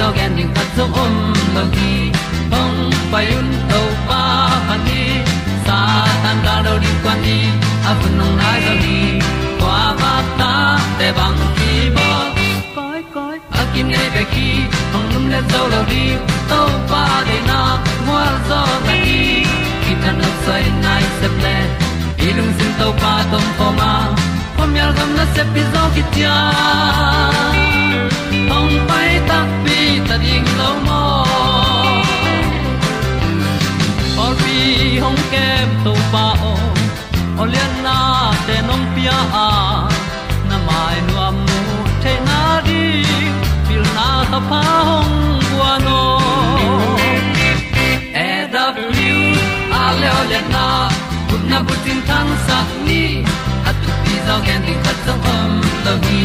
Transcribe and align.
tu 0.00 0.06
pi 0.06 0.06
zo 0.06 0.12
gen 0.16 0.36
ding 0.36 0.52
zo 0.76 0.84
om 1.02 1.14
lo 1.54 1.62
gi 1.74 2.12
hong 2.52 2.92
pai 3.12 3.26
un 3.38 3.48
to 3.70 3.80
pa 4.08 4.20
han 4.68 4.80
ni 4.86 5.02
sa 5.66 5.78
tan 6.22 6.36
da 6.44 6.54
do 6.66 6.74
di 6.84 6.90
kwan 7.02 7.18
ni 7.24 7.38
a 7.88 7.92
bu 8.00 8.08
nong 8.18 8.36
nai 8.40 8.60
zo 8.66 8.74
ni 8.84 8.98
kwa 9.60 9.80
ba 10.00 10.12
ta 10.38 10.52
te 10.98 11.08
bang 11.18 11.40
ki 11.56 11.72
bo 11.96 12.08
koi 12.76 13.02
koi 13.14 13.36
a 13.60 13.62
kim 13.72 13.86
nei 13.94 14.08
be 14.14 14.22
ki 14.32 14.48
hong 14.92 15.08
lum 15.12 15.24
le 15.32 15.40
zo 15.52 15.62
lo 15.72 15.80
di 15.92 16.04
to 16.50 16.60
pa 16.92 17.04
de 17.28 17.38
na 17.50 17.60
mo 18.06 18.18
zo 18.48 18.60
ta 18.86 18.94
ni 19.04 19.20
ki 19.82 19.92
tan 20.02 20.14
no 20.22 20.30
sai 20.44 20.64
nai 20.84 21.04
se 21.18 21.28
ple 21.36 21.56
ilung 22.28 22.52
sin 22.58 22.72
to 22.80 22.88
pa 23.02 23.12
tom 23.30 23.46
pa 23.58 23.68
ma. 23.78 23.92
Pom 24.56 24.70
yal 24.80 24.90
gam 24.96 25.10
na 25.18 25.24
se 25.34 25.42
pi 25.52 25.62
zo 25.72 25.82
ki 25.94 26.02
tia 26.14 26.36
hong 28.50 28.74
pai 28.88 29.10
ta 29.28 29.38
pi 29.64 29.78
ta 30.08 30.16
ding 30.24 30.48
lo 30.60 30.70
mo 30.86 31.02
or 34.22 34.32
pi 34.42 34.56
hong 35.04 35.20
kem 35.32 35.68
to 35.84 35.92
pa 36.12 36.26
o 36.50 36.54
olian 37.42 37.72
na 37.86 37.98
te 38.46 38.56
nong 38.68 38.86
pia. 38.94 39.18
A 39.44 39.48
na 40.48 40.56
mai 40.68 40.96
nu 41.06 41.14
am 41.26 41.36
mu 41.46 41.60
te 42.02 42.12
na 42.28 42.40
di 42.66 42.82
pil 43.66 43.84
na 43.96 44.08
ta 44.32 44.40
pa 44.50 44.62
hong 44.88 45.14
bua 45.48 45.72
no 45.86 46.00
e 48.26 48.30
da 48.54 48.64
blue 48.76 49.24
a 49.80 49.82
le 50.00 50.08
olian 50.20 50.46
na 50.54 50.66
kun 51.28 51.42
na 51.50 51.58
bu 51.66 51.74
tin 51.84 52.00
tan 52.08 52.28
sa 52.46 52.58
ni. 52.86 53.02
At 53.68 53.76
tu 53.82 53.90
pi 54.02 54.14
zo 54.26 54.36
gen 54.46 54.60
di 54.66 54.74
khat 54.84 54.98
sa 55.06 55.14
om 55.34 55.52
lo 55.84 55.94
gi 56.04 56.24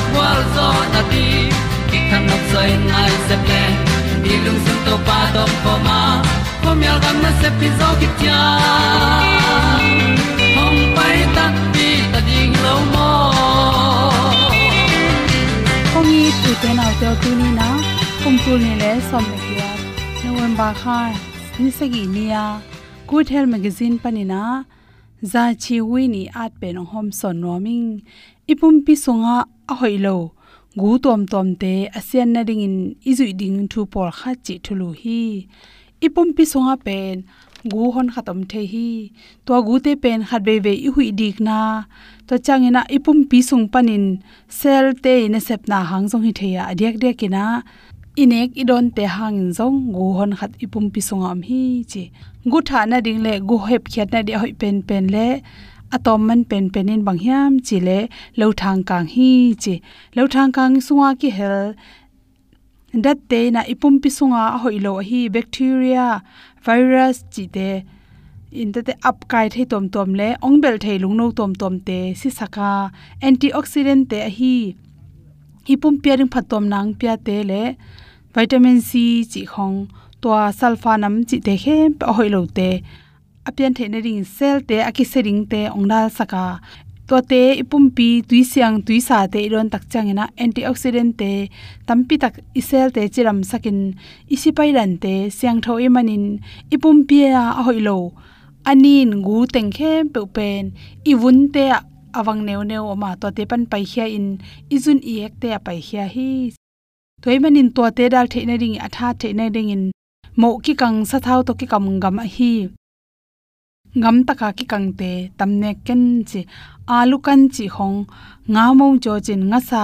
zo 0.55 0.67
na 0.93 1.01
ti 1.11 1.25
ki 1.89 1.99
kan 2.09 2.23
nok 2.29 2.43
sai 2.51 2.69
nai 2.91 3.11
se 3.27 3.35
ple 3.45 3.63
ni 4.23 4.33
lung 4.45 4.59
sun 4.65 4.79
to 4.85 4.95
pa 5.07 5.19
to 5.35 5.43
pa 5.63 5.73
ma. 5.87 5.99
Pom 6.63 6.79
yal 6.87 6.97
gam 7.03 7.17
na 7.23 7.31
se 7.41 7.49
pi 7.59 7.67
zo 7.79 7.87
ki 7.99 8.07
tia 8.19 8.39
hom 10.55 10.75
pai 10.97 11.17
ta 11.35 11.45
ti 11.75 11.87
ta 12.11 12.19
ding 12.27 12.53
lo 12.65 12.75
mo 12.93 13.09
kong 15.93 16.09
ni 16.11 16.21
tu 16.43 16.51
te 16.61 16.69
nau 16.79 16.91
te 17.01 17.09
tu 17.23 17.29
ni 17.39 17.49
na 17.59 17.69
kum 18.23 18.35
tu 18.43 18.53
ni 18.63 18.71
le 18.81 18.91
som 19.09 19.23
me 19.29 19.37
kia 19.45 19.69
november 20.25 20.71
kha 20.81 20.99
ni 21.61 21.69
se 21.77 21.85
gi 21.93 22.03
ni 22.15 22.25
ya 22.33 22.45
good 23.11 23.27
health 23.33 23.49
magazine 23.55 23.95
panina 24.03 24.41
za 25.21 25.43
chi 25.63 25.77
wi 25.91 26.01
ni 26.13 26.23
at 26.43 26.51
pe 26.59 26.67
no 26.75 26.83
hom 26.91 27.07
son 27.19 27.35
noming 27.41 27.87
ipum 28.51 28.75
pi 28.85 28.93
sunga 29.03 29.37
a 29.71 29.73
hoilo 29.81 30.17
gu 30.79 30.91
tom 31.03 31.21
tom 31.31 31.47
te 31.61 31.73
asian 31.99 32.29
na 32.33 32.41
ding 32.47 32.63
in 32.67 32.77
izui 33.09 33.31
ding 33.41 33.57
thu 33.71 33.79
por 33.93 34.09
kha 34.19 34.31
chi 34.45 34.55
thulu 34.65 34.89
hi. 35.01 35.21
Ipum 36.05 36.29
pi 36.35 36.43
sunga 36.51 36.75
pen, 36.85 37.15
gu 37.71 37.91
hon 37.93 38.07
khatam 38.13 38.39
the 38.51 38.61
hi. 38.71 38.89
To 39.45 39.53
gu 39.67 39.75
te 39.85 39.91
pen 40.03 40.19
khat 40.29 40.41
be 40.47 40.55
be 40.65 40.73
i 40.87 40.89
hui 40.95 41.11
dik 41.19 41.37
na 41.47 41.57
to 42.27 42.35
changena 42.45 42.81
ipum 42.95 43.17
pi 43.29 43.39
sung 43.49 43.65
panin, 43.73 44.05
sel 44.59 44.85
te 45.03 45.15
ne 45.33 45.39
sep 45.47 45.61
na 45.71 45.83
hang 45.89 46.07
jong 46.09 46.23
hi 46.27 46.31
theya 46.39 46.63
adek 46.71 46.95
de 47.03 47.09
kina 47.19 47.45
inek 48.15 48.51
idon 48.61 48.91
te 48.95 49.05
hang 49.05 49.53
zong, 49.57 49.93
gu 49.95 50.05
hon 50.17 50.31
khat 50.39 50.51
ipum 50.59 50.85
pi 50.93 51.01
sung 51.01 51.23
am 51.31 51.41
hi 51.41 51.83
chi. 51.91 52.03
Gu 52.51 52.61
tha 52.69 52.85
na 52.85 52.99
ding 53.05 53.21
le, 53.23 53.39
gu 53.39 53.57
hep 53.69 53.83
khyat 53.91 54.11
na 54.11 54.21
de 54.21 54.33
hoi 54.41 54.53
pen 54.61 54.81
pen 54.87 55.07
le. 55.15 55.27
Atom 55.95 56.27
man 56.27 56.43
pen 56.43 56.69
pen 56.73 56.89
in 56.89 57.03
bang 57.07 57.19
hiam 57.23 57.53
chi 57.67 57.79
le, 57.87 57.99
lo 58.39 58.51
thang 58.51 58.83
kang 58.89 59.07
hi 59.13 59.31
chi. 59.63 59.75
Lo 60.15 60.27
thang 60.27 60.51
kang 60.51 60.75
sunga 60.87 61.09
ki 61.19 61.29
hel. 61.37 61.73
Dat 63.05 63.17
te 63.29 63.39
na 63.55 63.61
ipum 63.73 63.95
pi 64.03 64.09
sunga 64.17 64.43
hoilo 64.61 64.93
hi 65.09 65.29
bacteria, 65.35 66.07
virus 66.65 67.23
chi 67.33 67.47
te. 67.55 67.69
In 68.51 68.73
te 68.73 68.81
te 68.87 68.93
up 69.09 69.27
kai 69.31 69.47
thei 69.53 69.65
tom 69.71 69.85
tom 69.89 70.09
le, 70.19 70.29
ong 70.45 70.59
bel 70.63 70.77
thei 70.83 70.97
lung 71.03 71.15
no 71.19 71.31
tom 71.31 71.51
tom 71.55 71.79
te 71.87 71.99
si 72.19 72.29
saka 72.29 72.91
antioxidant 73.27 74.09
te 74.11 74.19
hi 74.37 74.55
hipum 75.67 75.95
piaring 76.03 76.31
phatom 76.33 76.63
nang 76.73 76.89
pia 76.99 77.13
te 77.25 77.35
le 77.49 77.63
vitamin 78.33 78.79
c 78.89 78.91
chi 79.31 79.41
khong 79.53 79.77
to 80.21 80.29
sulfa 80.59 80.93
nam 81.03 81.15
chi 81.29 81.37
te 81.45 81.53
he 81.63 81.77
pa 81.99 82.05
hoilo 82.17 82.41
te. 82.57 82.69
Apian 83.47 83.73
the 83.75 83.89
ne 83.89 83.99
ring 84.05 84.23
cell 84.23 84.61
te 84.69 84.77
aki 84.89 85.03
sering 85.03 85.41
te, 85.51 85.61
ongnal 85.77 86.07
saka. 86.17 86.59
To 87.07 87.15
te 87.31 87.41
ipumpi 87.61 88.09
tuisiang 88.27 88.77
tuisa 88.85 89.17
te 89.31 89.39
iron 89.47 89.69
tak 89.73 89.83
changena 89.91 90.25
antioxidant 90.43 91.17
te, 91.21 91.31
tampi 91.87 92.15
tak 92.23 92.35
isel 92.59 92.87
te 92.95 93.01
chiram 93.13 93.39
sakin 93.51 93.79
isipai 94.33 94.69
ran 94.77 94.93
te, 95.03 95.13
siang 95.37 95.59
tho 95.65 95.73
e 95.79 95.87
imanin 95.89 96.25
ipumpia 96.75 97.41
a 97.59 97.61
hoilo 97.67 97.97
anin 98.69 99.11
gu 99.25 99.37
tengkhem 99.53 100.09
pe 100.13 100.21
pen 100.35 100.63
iwun 101.11 101.39
te 101.53 101.65
awang 102.19 102.41
neu 102.47 102.61
neu 102.71 102.83
oma 102.93 103.11
to 103.21 103.27
te 103.37 103.43
pan 103.49 103.63
pai 103.71 103.83
khia 103.91 104.05
in, 104.17 104.27
izun 104.75 104.99
i 105.11 105.13
ek 105.25 105.33
te 105.41 105.49
pai 105.65 105.79
khia 105.87 106.05
hi. 106.15 106.29
Toimanin 107.21 107.69
to 107.75 107.83
te 107.97 108.03
dal 108.13 108.27
theina 108.33 108.55
ring 108.61 108.77
atha 108.85 109.07
theina 109.19 109.45
ring 109.55 109.69
in 109.75 109.83
mo 110.41 110.49
ki 110.63 110.73
kang 110.81 110.97
sa 111.09 111.17
thau 111.25 111.39
to 111.47 111.53
ki 111.59 111.65
kam 111.71 111.85
gam 112.03 112.17
a 112.23 112.25
hi. 112.35 112.53
Ngam 113.99 114.17
taka 114.27 114.49
ki 114.57 114.65
kang 114.71 114.87
te 114.99 115.11
tamne 115.37 115.71
ken 115.85 116.03
chi 116.29 116.41
alu 116.97 117.17
kan 117.25 117.41
chi 117.55 117.65
hong, 117.75 117.99
nga 118.53 118.63
mo 118.77 118.85
cho 119.03 119.13
chin 119.25 119.41
nga 119.51 119.59
sa. 119.69 119.83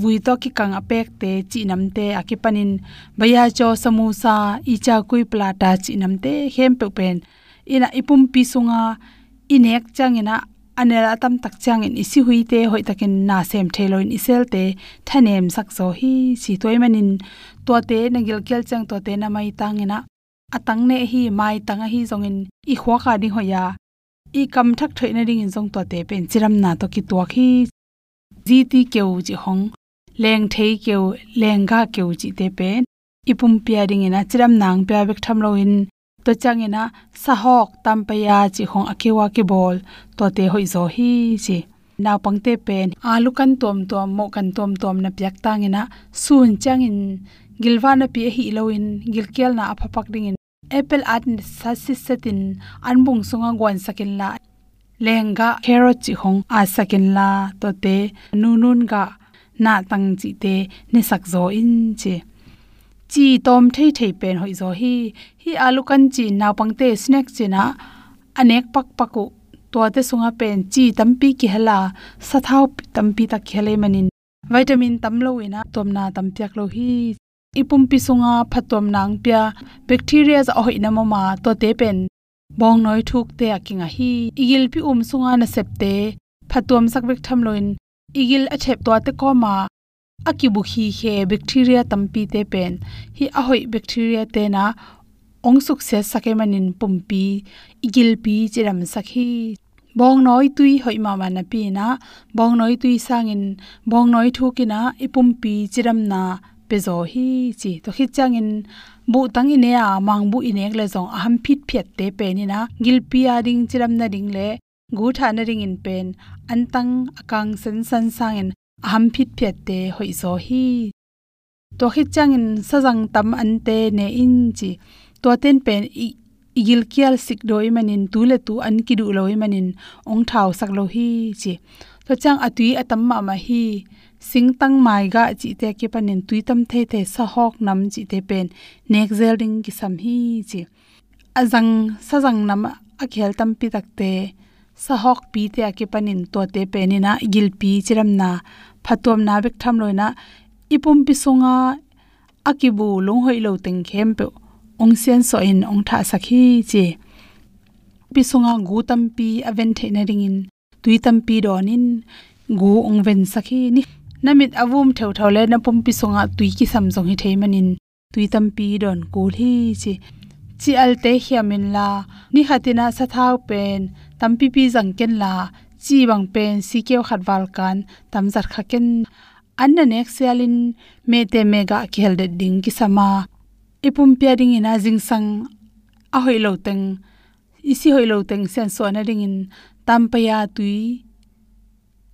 Vui 0.00 0.16
to 0.26 0.32
ki 0.42 0.50
kang 0.58 0.74
apek 0.80 1.06
te 1.20 1.30
chi 1.50 1.60
nam 1.70 1.82
te 1.96 2.06
akipanin 2.20 2.72
baya 3.18 3.42
cho 3.58 3.68
samusa 3.82 4.34
icha 4.72 4.96
kui 5.08 5.22
plata 5.32 5.70
chi 5.84 5.92
nam 6.00 6.14
te, 6.24 6.34
hem 6.54 6.72
pe 6.80 6.86
pen. 6.96 7.16
Ina 7.74 7.88
ipum 8.00 8.22
pi 8.32 8.42
sunga 8.52 8.80
inek 9.54 9.84
changena 9.96 10.36
anela 10.80 11.12
tam 11.22 11.34
tak 11.38 11.54
chang 11.64 11.82
in 11.86 11.94
isi 12.02 12.20
hui 12.26 12.40
te, 12.50 12.64
hoi 12.70 12.82
takin 12.88 13.14
na 13.28 13.42
sem 13.50 13.66
thelo 13.74 13.96
in 14.04 14.10
isel 14.18 14.42
te 14.54 14.64
thanem 15.08 15.46
sak 15.56 15.68
zo 15.76 15.86
hi, 15.98 16.12
si 16.42 16.52
toy 16.62 16.76
manin 16.82 17.10
to 17.66 17.74
te 17.88 17.98
na 18.14 18.20
gil 18.26 18.40
kel 18.48 18.62
chang 18.68 18.84
to 18.90 18.96
te 19.06 19.12
na 19.16 19.28
mai 19.34 19.50
tangena 19.60 19.98
atang 20.56 20.82
ne 20.88 20.98
hi 21.12 21.22
mai 21.38 21.56
tanga 21.68 21.86
hi 21.92 22.00
zong 22.10 22.24
in, 22.28 22.38
i 22.72 22.74
khwa 22.82 22.96
ka 23.04 23.12
ding 23.22 23.34
hoya 23.36 23.64
i 24.40 24.42
kam 24.54 24.68
thak 24.78 24.90
thoi 24.96 25.12
na 25.12 25.22
ding 25.28 25.40
in 25.44 25.50
zong 25.56 25.68
to 25.74 25.80
te 25.90 25.98
pen 26.08 26.22
chiram 26.30 26.54
na 26.62 26.70
to 26.80 26.86
ki 26.94 27.02
to 27.10 27.24
khi 27.32 27.48
ji 28.46 28.58
ti 28.70 28.80
keu 28.94 29.10
ji 29.26 29.34
hong, 29.44 29.62
leng 30.22 30.44
thei 30.54 30.72
keu, 30.84 31.02
leng 31.40 31.62
ga 31.70 31.80
keu 31.94 32.08
ji 32.20 32.28
te 32.38 32.46
pen 32.58 32.82
ipum 33.30 33.52
pia 33.64 33.82
ding 33.90 34.04
ina 34.06 34.20
chiram 34.30 34.52
nang 34.62 34.80
pya 34.88 35.00
bek 35.08 35.20
tham 35.24 35.38
lo 35.44 35.50
in 35.64 35.74
to 36.24 36.32
changena 36.42 36.82
sahok 37.24 37.68
tampaya 37.84 38.38
chi 38.54 38.64
khong 38.70 38.88
akiwa 38.92 39.26
ki 39.34 39.42
bol 39.50 39.76
to 40.16 40.24
te 40.36 40.44
hoi 40.52 40.66
zo 40.74 40.82
hi 40.94 41.10
chi 41.44 41.58
naw 42.04 42.18
pangte 42.24 42.52
pen 42.66 42.88
alu 43.10 43.30
kan 43.38 43.50
tom 43.62 43.78
tom 43.90 44.08
mo 44.16 44.24
kan 44.34 44.48
tom 44.56 44.70
tom 44.82 44.96
na 45.04 45.10
pyak 45.18 45.34
tangena 45.44 45.82
sun 46.22 46.50
changin 46.62 46.98
gilwana 47.62 48.06
pi 48.14 48.20
hi 48.34 48.44
loin 48.56 48.86
gilkel 49.12 49.52
na 49.58 49.64
aphapak 49.72 50.06
ding 50.12 50.26
in 50.30 50.36
apple 50.78 51.04
at 51.14 51.24
sasisatin 51.58 52.40
anbung 52.88 53.22
sunga 53.28 53.50
gwan 53.58 53.78
sakin 53.84 54.12
la 54.20 54.28
lenga 55.04 55.48
carrot 55.64 55.98
chi 56.04 56.12
khong 56.20 56.40
a 56.58 56.60
sakin 56.74 57.06
la 57.16 57.28
to 57.60 57.68
te 57.84 57.96
nunun 58.40 58.80
ga 58.90 59.04
na 59.64 59.72
tang 59.90 60.06
chi 60.20 60.30
te 60.42 60.54
ni 60.92 61.00
sak 61.10 61.22
zo 61.32 61.42
in 61.60 61.72
chi 62.00 62.14
chi 63.12 63.26
tom 63.46 63.64
thei 63.74 63.90
thei 63.98 64.12
pen 64.20 64.36
hoi 64.42 64.52
zo 64.60 64.68
hi 64.80 64.94
hi 65.42 65.52
alu 65.66 65.82
kan 65.88 66.02
chi 66.14 66.24
naw 66.40 66.52
pangte 66.58 66.88
snack 67.02 67.26
china 67.36 67.62
anek 68.40 68.64
pak 68.74 68.86
paku 68.98 69.24
to 69.72 69.80
te 69.94 70.00
sunga 70.08 70.30
pen 70.40 70.56
chi 70.72 70.84
tampi 70.98 71.28
ki 71.40 71.46
hala 71.54 71.78
sathau 72.28 72.64
tampi 72.94 73.24
ta 73.32 73.38
khele 73.48 73.74
manin 73.82 74.08
vitamin 74.52 74.94
tamlo 75.02 75.30
ina 75.46 75.60
tomna 75.74 76.02
tampiak 76.16 76.52
lo 76.58 76.64
hi 76.74 76.90
ipum 77.60 77.82
pi 77.90 77.98
sunga 78.06 78.32
phatom 78.52 78.84
nang 78.94 79.12
pya 79.24 79.40
bacteria 79.88 80.40
za 80.46 80.52
hoi 80.66 80.76
na 80.84 80.90
mama 80.96 81.22
to 81.44 81.50
te 81.62 81.70
pen 81.80 81.98
bong 82.58 82.78
noi 82.84 83.00
thuk 83.10 83.28
te 83.38 83.46
akinga 83.56 83.88
hi 83.96 84.12
igil 84.42 84.64
pi 84.72 84.80
um 84.90 85.00
sunga 85.10 85.32
na 85.40 85.46
septe 85.54 85.92
phatom 86.50 86.84
sak 86.92 87.02
bek 87.08 87.20
tham 87.26 87.40
loin 87.46 87.66
igil 88.20 88.44
a 88.54 88.56
thep 88.64 88.78
to 88.86 88.90
te 89.06 89.12
ko 89.20 89.28
ma 89.42 89.54
akibu 90.30 90.60
hi 90.70 90.84
he 90.98 91.12
bacteria 91.30 91.80
tampi 91.90 92.22
te 92.32 92.42
pen. 92.52 92.72
Hi 93.18 93.26
ahoi 93.40 93.60
bacteria 93.72 94.22
te 94.34 94.44
na 94.54 94.62
ong 95.48 95.60
suk 95.66 95.80
se 95.88 95.98
sake 96.10 96.32
manin 96.40 96.72
pumpi, 96.80 97.24
igil 97.86 98.10
pi 98.24 98.36
chiram 98.54 98.80
sakhi. 98.94 99.28
Bong 99.98 100.24
noi 100.26 100.48
tui 100.56 100.72
hoi 100.84 100.96
ma 101.04 101.12
ma 101.20 101.28
na 101.36 101.42
pi 101.50 101.60
na, 101.76 101.86
bong 102.36 102.56
noi 102.60 102.74
tui 102.82 102.96
sangin, 103.06 103.44
bong 103.90 104.08
noi 104.14 104.28
thukina 104.36 104.80
ipumpi 105.04 105.54
e 105.64 105.68
chiram 105.74 106.00
na 106.12 106.22
pezo 106.68 106.96
hi 107.12 107.28
chi. 107.60 107.72
To 107.84 107.90
khit 107.96 108.10
changin, 108.16 108.48
bu 109.12 109.28
tang 109.34 109.50
ine 109.56 109.72
a 109.84 110.00
mang 110.08 110.24
bu 110.30 110.38
ine 110.50 110.66
le 110.78 110.84
zong 110.94 111.10
aham 111.16 111.34
phit 111.44 111.60
phet 111.68 111.86
te 111.98 112.06
pe 112.18 112.26
ni 112.34 112.44
na 112.52 112.66
gilpi 112.84 113.20
a 113.34 113.36
ding 113.46 113.62
chiram 113.70 113.92
na 114.00 114.08
ding 114.14 114.28
le, 114.36 114.48
gu 114.98 115.06
tha 115.16 115.28
na 115.32 115.42
ring 115.48 115.62
in 115.66 115.76
pen. 115.84 116.06
Antang 116.52 116.92
akang 117.20 117.50
san 117.62 117.78
san 117.90 118.10
sang 118.18 118.52
ham 118.90 119.04
phit 119.14 119.28
phet 119.38 119.56
te 119.66 119.78
hoi 119.96 120.10
zo 120.20 120.32
hi 120.46 120.64
to 121.78 121.86
khit 121.94 122.08
changin 122.14 122.46
sajang 122.68 123.02
tam 123.14 123.28
an 123.42 123.50
te 123.66 123.76
ne 123.98 124.06
in 124.22 124.34
chi 124.58 124.70
to 125.22 125.28
ten 125.42 125.56
pen 125.66 125.82
igil 126.60 126.82
kial 126.92 127.14
sik 127.26 127.40
doi 127.50 127.66
manin 127.76 128.02
tu 128.12 128.20
le 128.30 128.36
tu 128.46 128.54
an 128.66 128.76
ki 128.86 128.94
du 129.00 129.06
loi 129.16 129.34
manin 129.42 129.68
ong 130.10 130.22
thau 130.30 130.48
sak 130.58 130.70
lo 130.76 130.84
hi 130.94 131.08
chi 131.40 131.52
to 132.06 132.12
chang 132.22 132.38
atui 132.46 132.68
atam 132.80 133.00
ma 133.08 133.16
ma 133.28 133.36
hi. 133.46 133.64
Sing 134.30 134.54
tang 134.60 134.80
mai 134.80 135.04
ga 135.14 135.24
chi 135.40 135.48
te 135.60 135.68
ke 135.78 135.86
panin 135.94 136.20
tui 136.28 136.40
tam 136.48 136.64
the 136.70 136.80
the 136.92 137.00
sa 137.04 137.24
hok 137.34 137.54
nam 137.66 137.80
chi 137.92 138.02
te 138.10 138.18
pen, 138.28 138.46
nek 138.88 139.08
zel 139.18 139.36
ding 139.40 139.56
ki 139.64 139.72
sam 139.80 139.94
hi 140.04 140.16
chi 140.50 140.60
azang 141.40 141.70
sa 142.06 142.16
jang 142.24 142.40
nam 142.48 142.62
a 143.02 143.04
khel 143.12 143.32
tam 143.38 143.50
pi 143.58 143.66
tak 143.74 143.86
te 143.98 144.10
sa 144.84 144.94
hok 145.04 145.20
pi 145.32 145.42
te 145.54 145.60
ke 145.78 145.84
panin 145.92 146.20
to 146.32 146.40
te 146.54 146.62
penina 146.72 147.12
gil 147.32 147.48
pi 147.60 147.70
chiram 147.86 148.10
na 148.20 148.28
phatom 148.84 149.18
na 149.26 149.34
bek 149.44 149.54
tham 149.62 149.76
loina 149.82 150.06
ipum 150.74 150.98
pi 151.06 151.14
songa 151.24 151.54
akibu 152.50 152.88
long 153.06 153.20
hoi 153.26 153.38
lo 153.46 153.52
teng 153.64 153.82
khem 153.88 154.08
pe 154.18 154.24
ong 154.82 154.94
sen 155.02 155.20
so 155.28 155.36
in 155.50 155.60
ong 155.70 155.82
tha 155.88 155.98
sakhi 156.10 156.42
che. 156.70 156.84
Pi 158.14 158.22
songa 158.30 158.52
gu 158.68 158.76
tam 158.88 159.02
pi 159.16 159.28
aven 159.50 159.70
the 159.76 159.86
na 159.94 160.02
ring 160.08 160.24
in, 160.28 160.36
tui 160.82 160.96
tam 161.04 161.16
pi 161.26 161.34
donin 161.44 161.84
gu 162.60 162.72
ong 162.88 163.00
ven 163.06 163.20
sakhi 163.34 163.60
ni. 163.76 163.82
Namit 164.24 164.52
avum 164.62 164.88
theu 164.96 165.10
thau 165.18 165.30
le 165.36 165.42
na 165.46 165.58
pum 165.64 165.76
pi 165.84 165.92
songa 166.00 166.22
tui 166.36 166.48
ki 166.58 166.66
sam 166.72 166.84
jong 166.94 167.08
hi 167.10 167.16
thei 167.22 167.34
manin 167.40 167.68
tui 168.12 168.26
tam 168.32 168.46
pi 168.56 168.66
don 168.82 169.00
ko 169.14 169.22
hi 169.38 169.52
chi 169.82 169.92
chi 170.60 170.72
alte 170.82 171.12
hiamin 171.24 171.64
la, 171.76 171.88
ni 172.32 172.40
hatina 172.48 172.86
sa 172.96 173.04
thau 173.14 173.34
pen 173.48 173.80
tam 174.18 174.32
pi 174.38 174.46
pi 174.54 174.62
jang 174.74 174.90
ken 174.98 175.12
la 175.22 175.32
chi 175.84 175.98
bang 176.10 176.26
pen 176.34 176.52
si 176.68 176.78
keu 176.88 177.02
khat 177.08 177.20
wal 177.28 177.44
kan 177.56 177.76
tam 178.12 178.24
zar 178.34 178.46
kha 178.52 178.62
ken 178.70 178.86
an 179.62 179.70
na 179.76 179.84
nek 179.92 180.08
sialin 180.16 180.56
me 181.10 181.20
te 181.32 181.40
mega 181.52 181.78
khel 181.94 182.14
de 182.20 182.26
ding 182.40 182.58
ki 182.64 182.72
sama 182.78 183.08
ipum 183.86 184.10
pya 184.20 184.32
ding 184.38 184.52
ina 184.58 184.72
jing 184.84 185.00
sang 185.08 185.28
a 186.16 186.18
hoi 186.24 186.38
lo 186.44 186.52
teng, 186.66 186.82
isi 187.72 187.88
hoi 187.94 188.06
lo 188.12 188.16
teng 188.30 188.44
sen 188.52 188.68
so 188.74 188.84
na 188.90 189.02
ding 189.08 189.22
in 189.26 189.36
tam 189.86 190.02
pa 190.12 190.18
ya 190.26 190.38
tui 190.56 190.76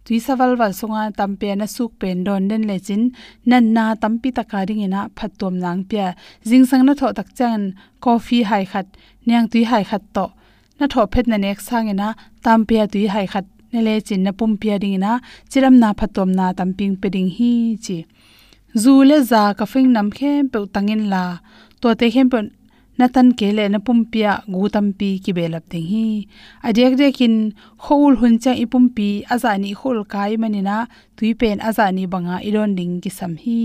tui 0.04 0.18
sawal 0.26 0.52
wal 0.60 0.72
songa 0.80 1.02
tampe 1.18 1.48
na 1.60 1.66
suk 1.76 1.92
pen, 2.00 2.18
don 2.26 2.42
den 2.50 2.62
le 2.70 2.76
chin 2.86 3.02
nan 3.50 3.64
na 3.76 3.84
tam 4.02 4.14
pi 4.22 4.28
ta 4.36 4.42
ka 4.50 4.58
ring 4.68 4.82
ina 4.86 5.00
phatom 5.16 5.54
nang 5.64 5.80
pya 5.90 6.06
jing 6.48 6.64
sang 6.70 6.82
na 6.86 6.92
tho 7.00 7.08
tak 7.18 7.28
chan 7.38 7.60
coffee 8.04 8.44
hai 8.50 8.64
khat 8.70 8.86
nyang 9.26 9.46
tui 9.52 9.62
hai 9.70 9.84
khat 9.90 10.02
to, 10.14 10.26
na 10.78 10.84
tho 10.92 11.00
phet 11.12 11.26
na 11.30 11.36
nek 11.44 11.58
sang 11.68 11.86
ina 11.92 12.08
tampe 12.44 12.76
tui 12.92 13.06
hai 13.14 13.26
khat 13.32 13.46
nele 13.72 13.94
chin 14.06 14.22
na 14.24 14.32
pum 14.38 14.52
pia 14.60 14.76
ding 14.82 14.98
na, 15.04 15.12
chiram 15.50 15.74
na 15.82 15.88
phatom 15.98 16.30
na 16.38 16.52
tamping 16.58 16.94
pe 17.00 17.08
ding 17.14 17.30
hi 17.36 17.52
chi. 17.84 17.98
Zu 18.82 18.92
le 19.08 19.18
za 19.30 19.42
ka 19.58 19.64
fing 19.72 19.88
nam 19.96 20.08
khem 20.16 20.48
pe 20.52 20.58
tangin 20.74 21.02
la. 21.12 21.22
To 21.80 21.88
te 22.00 22.06
khem 22.14 22.28
pe 22.32 22.38
natan 22.98 23.28
kele 23.38 23.64
na 23.72 23.78
pumpia 23.86 24.32
gu 24.52 24.68
tampi 24.74 25.10
ki 25.24 25.32
belap 25.36 25.64
ding 25.72 25.86
hi. 25.92 26.06
Adek 26.66 26.92
dekin 27.00 27.34
khol 27.84 28.12
hun 28.20 28.34
cha 28.42 28.52
ipumpi 28.64 29.08
azani 29.34 29.70
khol 29.80 29.98
kai 30.12 30.32
manina 30.42 30.76
tuipen 31.16 31.58
azani 31.68 32.04
banga 32.12 32.36
iron 32.48 32.70
ding 32.78 32.94
ki 33.02 33.10
sam 33.18 33.32
hi. 33.44 33.60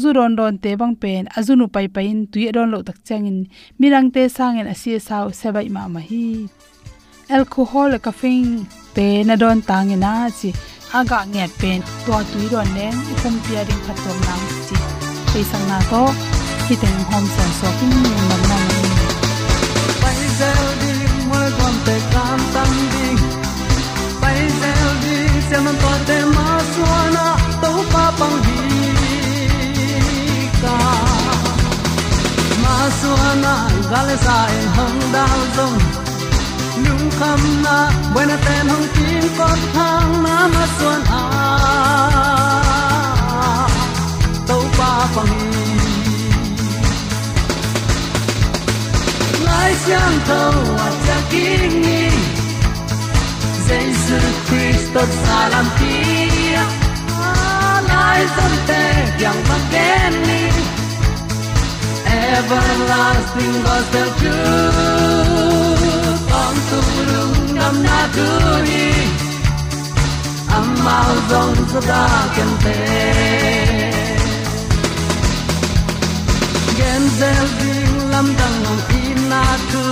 Zuron 0.00 0.32
ron 0.38 0.56
te 0.62 0.70
bang 0.80 0.94
pen 1.02 1.22
azunu 1.38 1.66
pai 1.74 1.86
pain 1.94 2.18
tui 2.32 2.50
don 2.56 2.70
lo 2.72 2.78
tak 2.88 2.98
changin 3.06 3.38
mirang 3.78 4.08
te 4.14 4.22
sangen 4.36 4.66
asia 4.74 4.96
e 4.98 5.04
sau 5.08 5.26
sebai 5.40 5.68
ma 5.74 5.82
ma 5.94 6.00
hi 6.08 6.24
alcohol, 7.28 7.98
caffeine 7.98 8.66
pe 8.94 9.24
na 9.24 9.34
don 9.36 9.58
tangina 9.62 10.12
chi. 10.38 10.52
Aga 10.98 11.20
nget 11.32 11.50
pen 11.60 11.80
to 12.04 12.14
tui 12.30 12.46
don 12.52 12.68
ne 12.76 12.86
ipum 13.12 13.34
pia 13.44 13.62
ding 13.68 13.82
khatom 13.86 14.18
nang 14.26 14.44
chi. 14.66 14.76
Pe 15.32 15.40
sang 15.50 15.66
na 15.68 15.78
to 15.90 16.04
khi 16.68 16.76
tên 16.82 16.98
hom 17.10 17.24
san 17.36 17.50
so 17.60 17.68
kin 17.80 17.90
ni 18.02 18.10
man 18.28 18.42
na 18.50 18.58
ni 18.68 18.82
pai 20.02 20.20
zel 20.38 20.66
di 20.80 20.92
mo 21.28 21.40
gon 21.58 21.74
te 21.86 21.96
kam 22.12 22.38
tam 22.54 22.70
di 22.92 23.08
pai 24.22 24.38
zel 24.60 24.88
di 25.02 25.16
se 25.48 25.58
man 25.64 25.76
to 25.82 25.92
te 26.08 26.18
ma 26.36 26.46
suana 26.72 27.26
to 27.62 27.72
pa 27.92 28.04
pang 28.20 28.38
di 28.46 28.56
ka 30.62 30.78
ma 32.62 32.78
suana 33.00 33.54
gal 33.90 34.08
sa 34.24 34.38
en 34.56 34.66
hong 34.78 35.00
dal 35.14 35.40
zong 35.58 36.03
kham 37.18 37.40
na 37.64 37.76
buena 38.14 38.36
ten 38.46 38.66
hong 38.72 38.88
tin 38.94 39.24
con 39.38 39.58
thang 39.74 40.10
na 40.24 40.36
ma 40.54 40.64
suan 40.76 41.02
a 41.20 41.24
to 44.48 44.58
pa 44.78 44.92
pang 45.14 45.34
lai 49.46 49.70
xiang 49.82 50.16
tho 50.28 50.40
a 50.86 50.88
cha 51.06 51.18
king 51.32 51.74
ni 51.86 52.02
Jesus 53.66 54.28
Christus 54.48 55.12
salam 55.26 55.66
pia 55.78 56.64
lai 57.90 58.22
som 58.36 58.52
te 58.68 58.82
yang 59.24 59.40
bang 59.48 59.66
gen 59.74 60.14
ni. 60.28 60.42
Everlasting 62.14 63.56
gospel 63.66 64.08
truth 64.18 65.23
tu 66.74 67.02
lung 67.12 67.36
nam 67.56 67.76
na 67.86 67.98
tu 68.16 68.28
ni 68.66 68.84
amao 70.58 71.14
zong 71.30 71.58
za 71.72 71.80
da 71.90 72.02
ken 72.34 72.50
te 72.64 72.76
gen 76.78 77.02
zel 77.18 77.46
ding 77.58 77.96
lam 78.12 78.26
dang 78.38 78.56
ngom 78.62 78.80
in 79.00 79.20
na 79.32 79.44
tu 79.70 79.84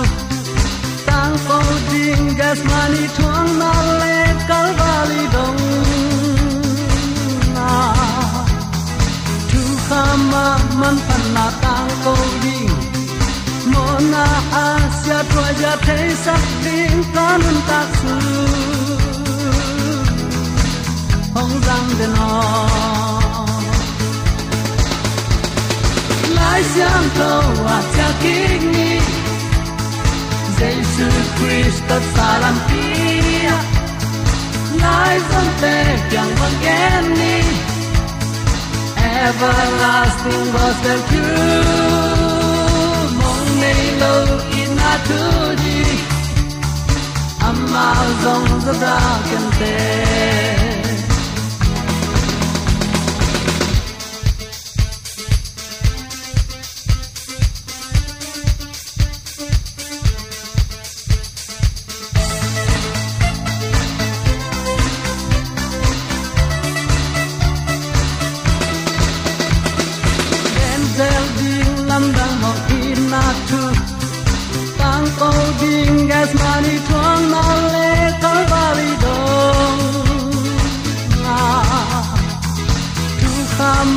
tang 1.07 1.35
ko 1.47 1.59
ding 1.91 2.27
gas 2.39 2.59
mani 2.71 3.05
thong 3.17 3.51
na 3.61 3.71
le 4.01 4.17
kal 4.49 4.67
valley 4.79 5.25
dong 5.35 5.61
na 7.57 7.69
tu 9.51 9.61
khama 9.87 10.47
man 10.79 10.97
pan 11.07 11.23
na 11.37 11.45
tang 11.63 11.91
ko 12.07 12.15
ding 12.43 12.82
mo 13.73 13.85
na 14.13 14.25
asia 14.61 15.19
tua 15.31 15.49
ja 15.61 15.73
te 15.85 15.97
sak 16.25 16.45
ding 16.63 17.01
tak 17.69 17.89
su 17.99 18.15
hong 21.35 21.55
dang 21.67 21.89
de 21.99 22.07
no. 22.15 22.31
Lai 26.37 26.61
xiang 26.71 27.07
to 27.17 27.31
a 27.75 27.77
cha 27.95 28.09
king 28.23 28.65
ni 28.75 28.91
Jesus 30.57 31.25
Christ 31.37 31.91
salam 32.15 32.57
pia 32.67 33.57
lai 34.83 35.15
zon 35.29 35.47
te 35.61 35.75
kyang 36.09 36.33
bang 36.39 36.57
gen 36.65 37.05
ni 37.19 37.37
everlasting 39.23 40.45
was 40.55 40.75
the 40.85 40.95
truth 41.09 42.12
nei 43.63 43.97
lo 44.01 44.15
in 44.61 44.77
a 44.91 44.93
tu 45.07 45.21
di 45.61 45.79
amma 47.47 47.87
zong 48.23 48.49
za 48.65 48.73
da 48.83 48.97
kan 49.29 49.45
te 49.59 50.62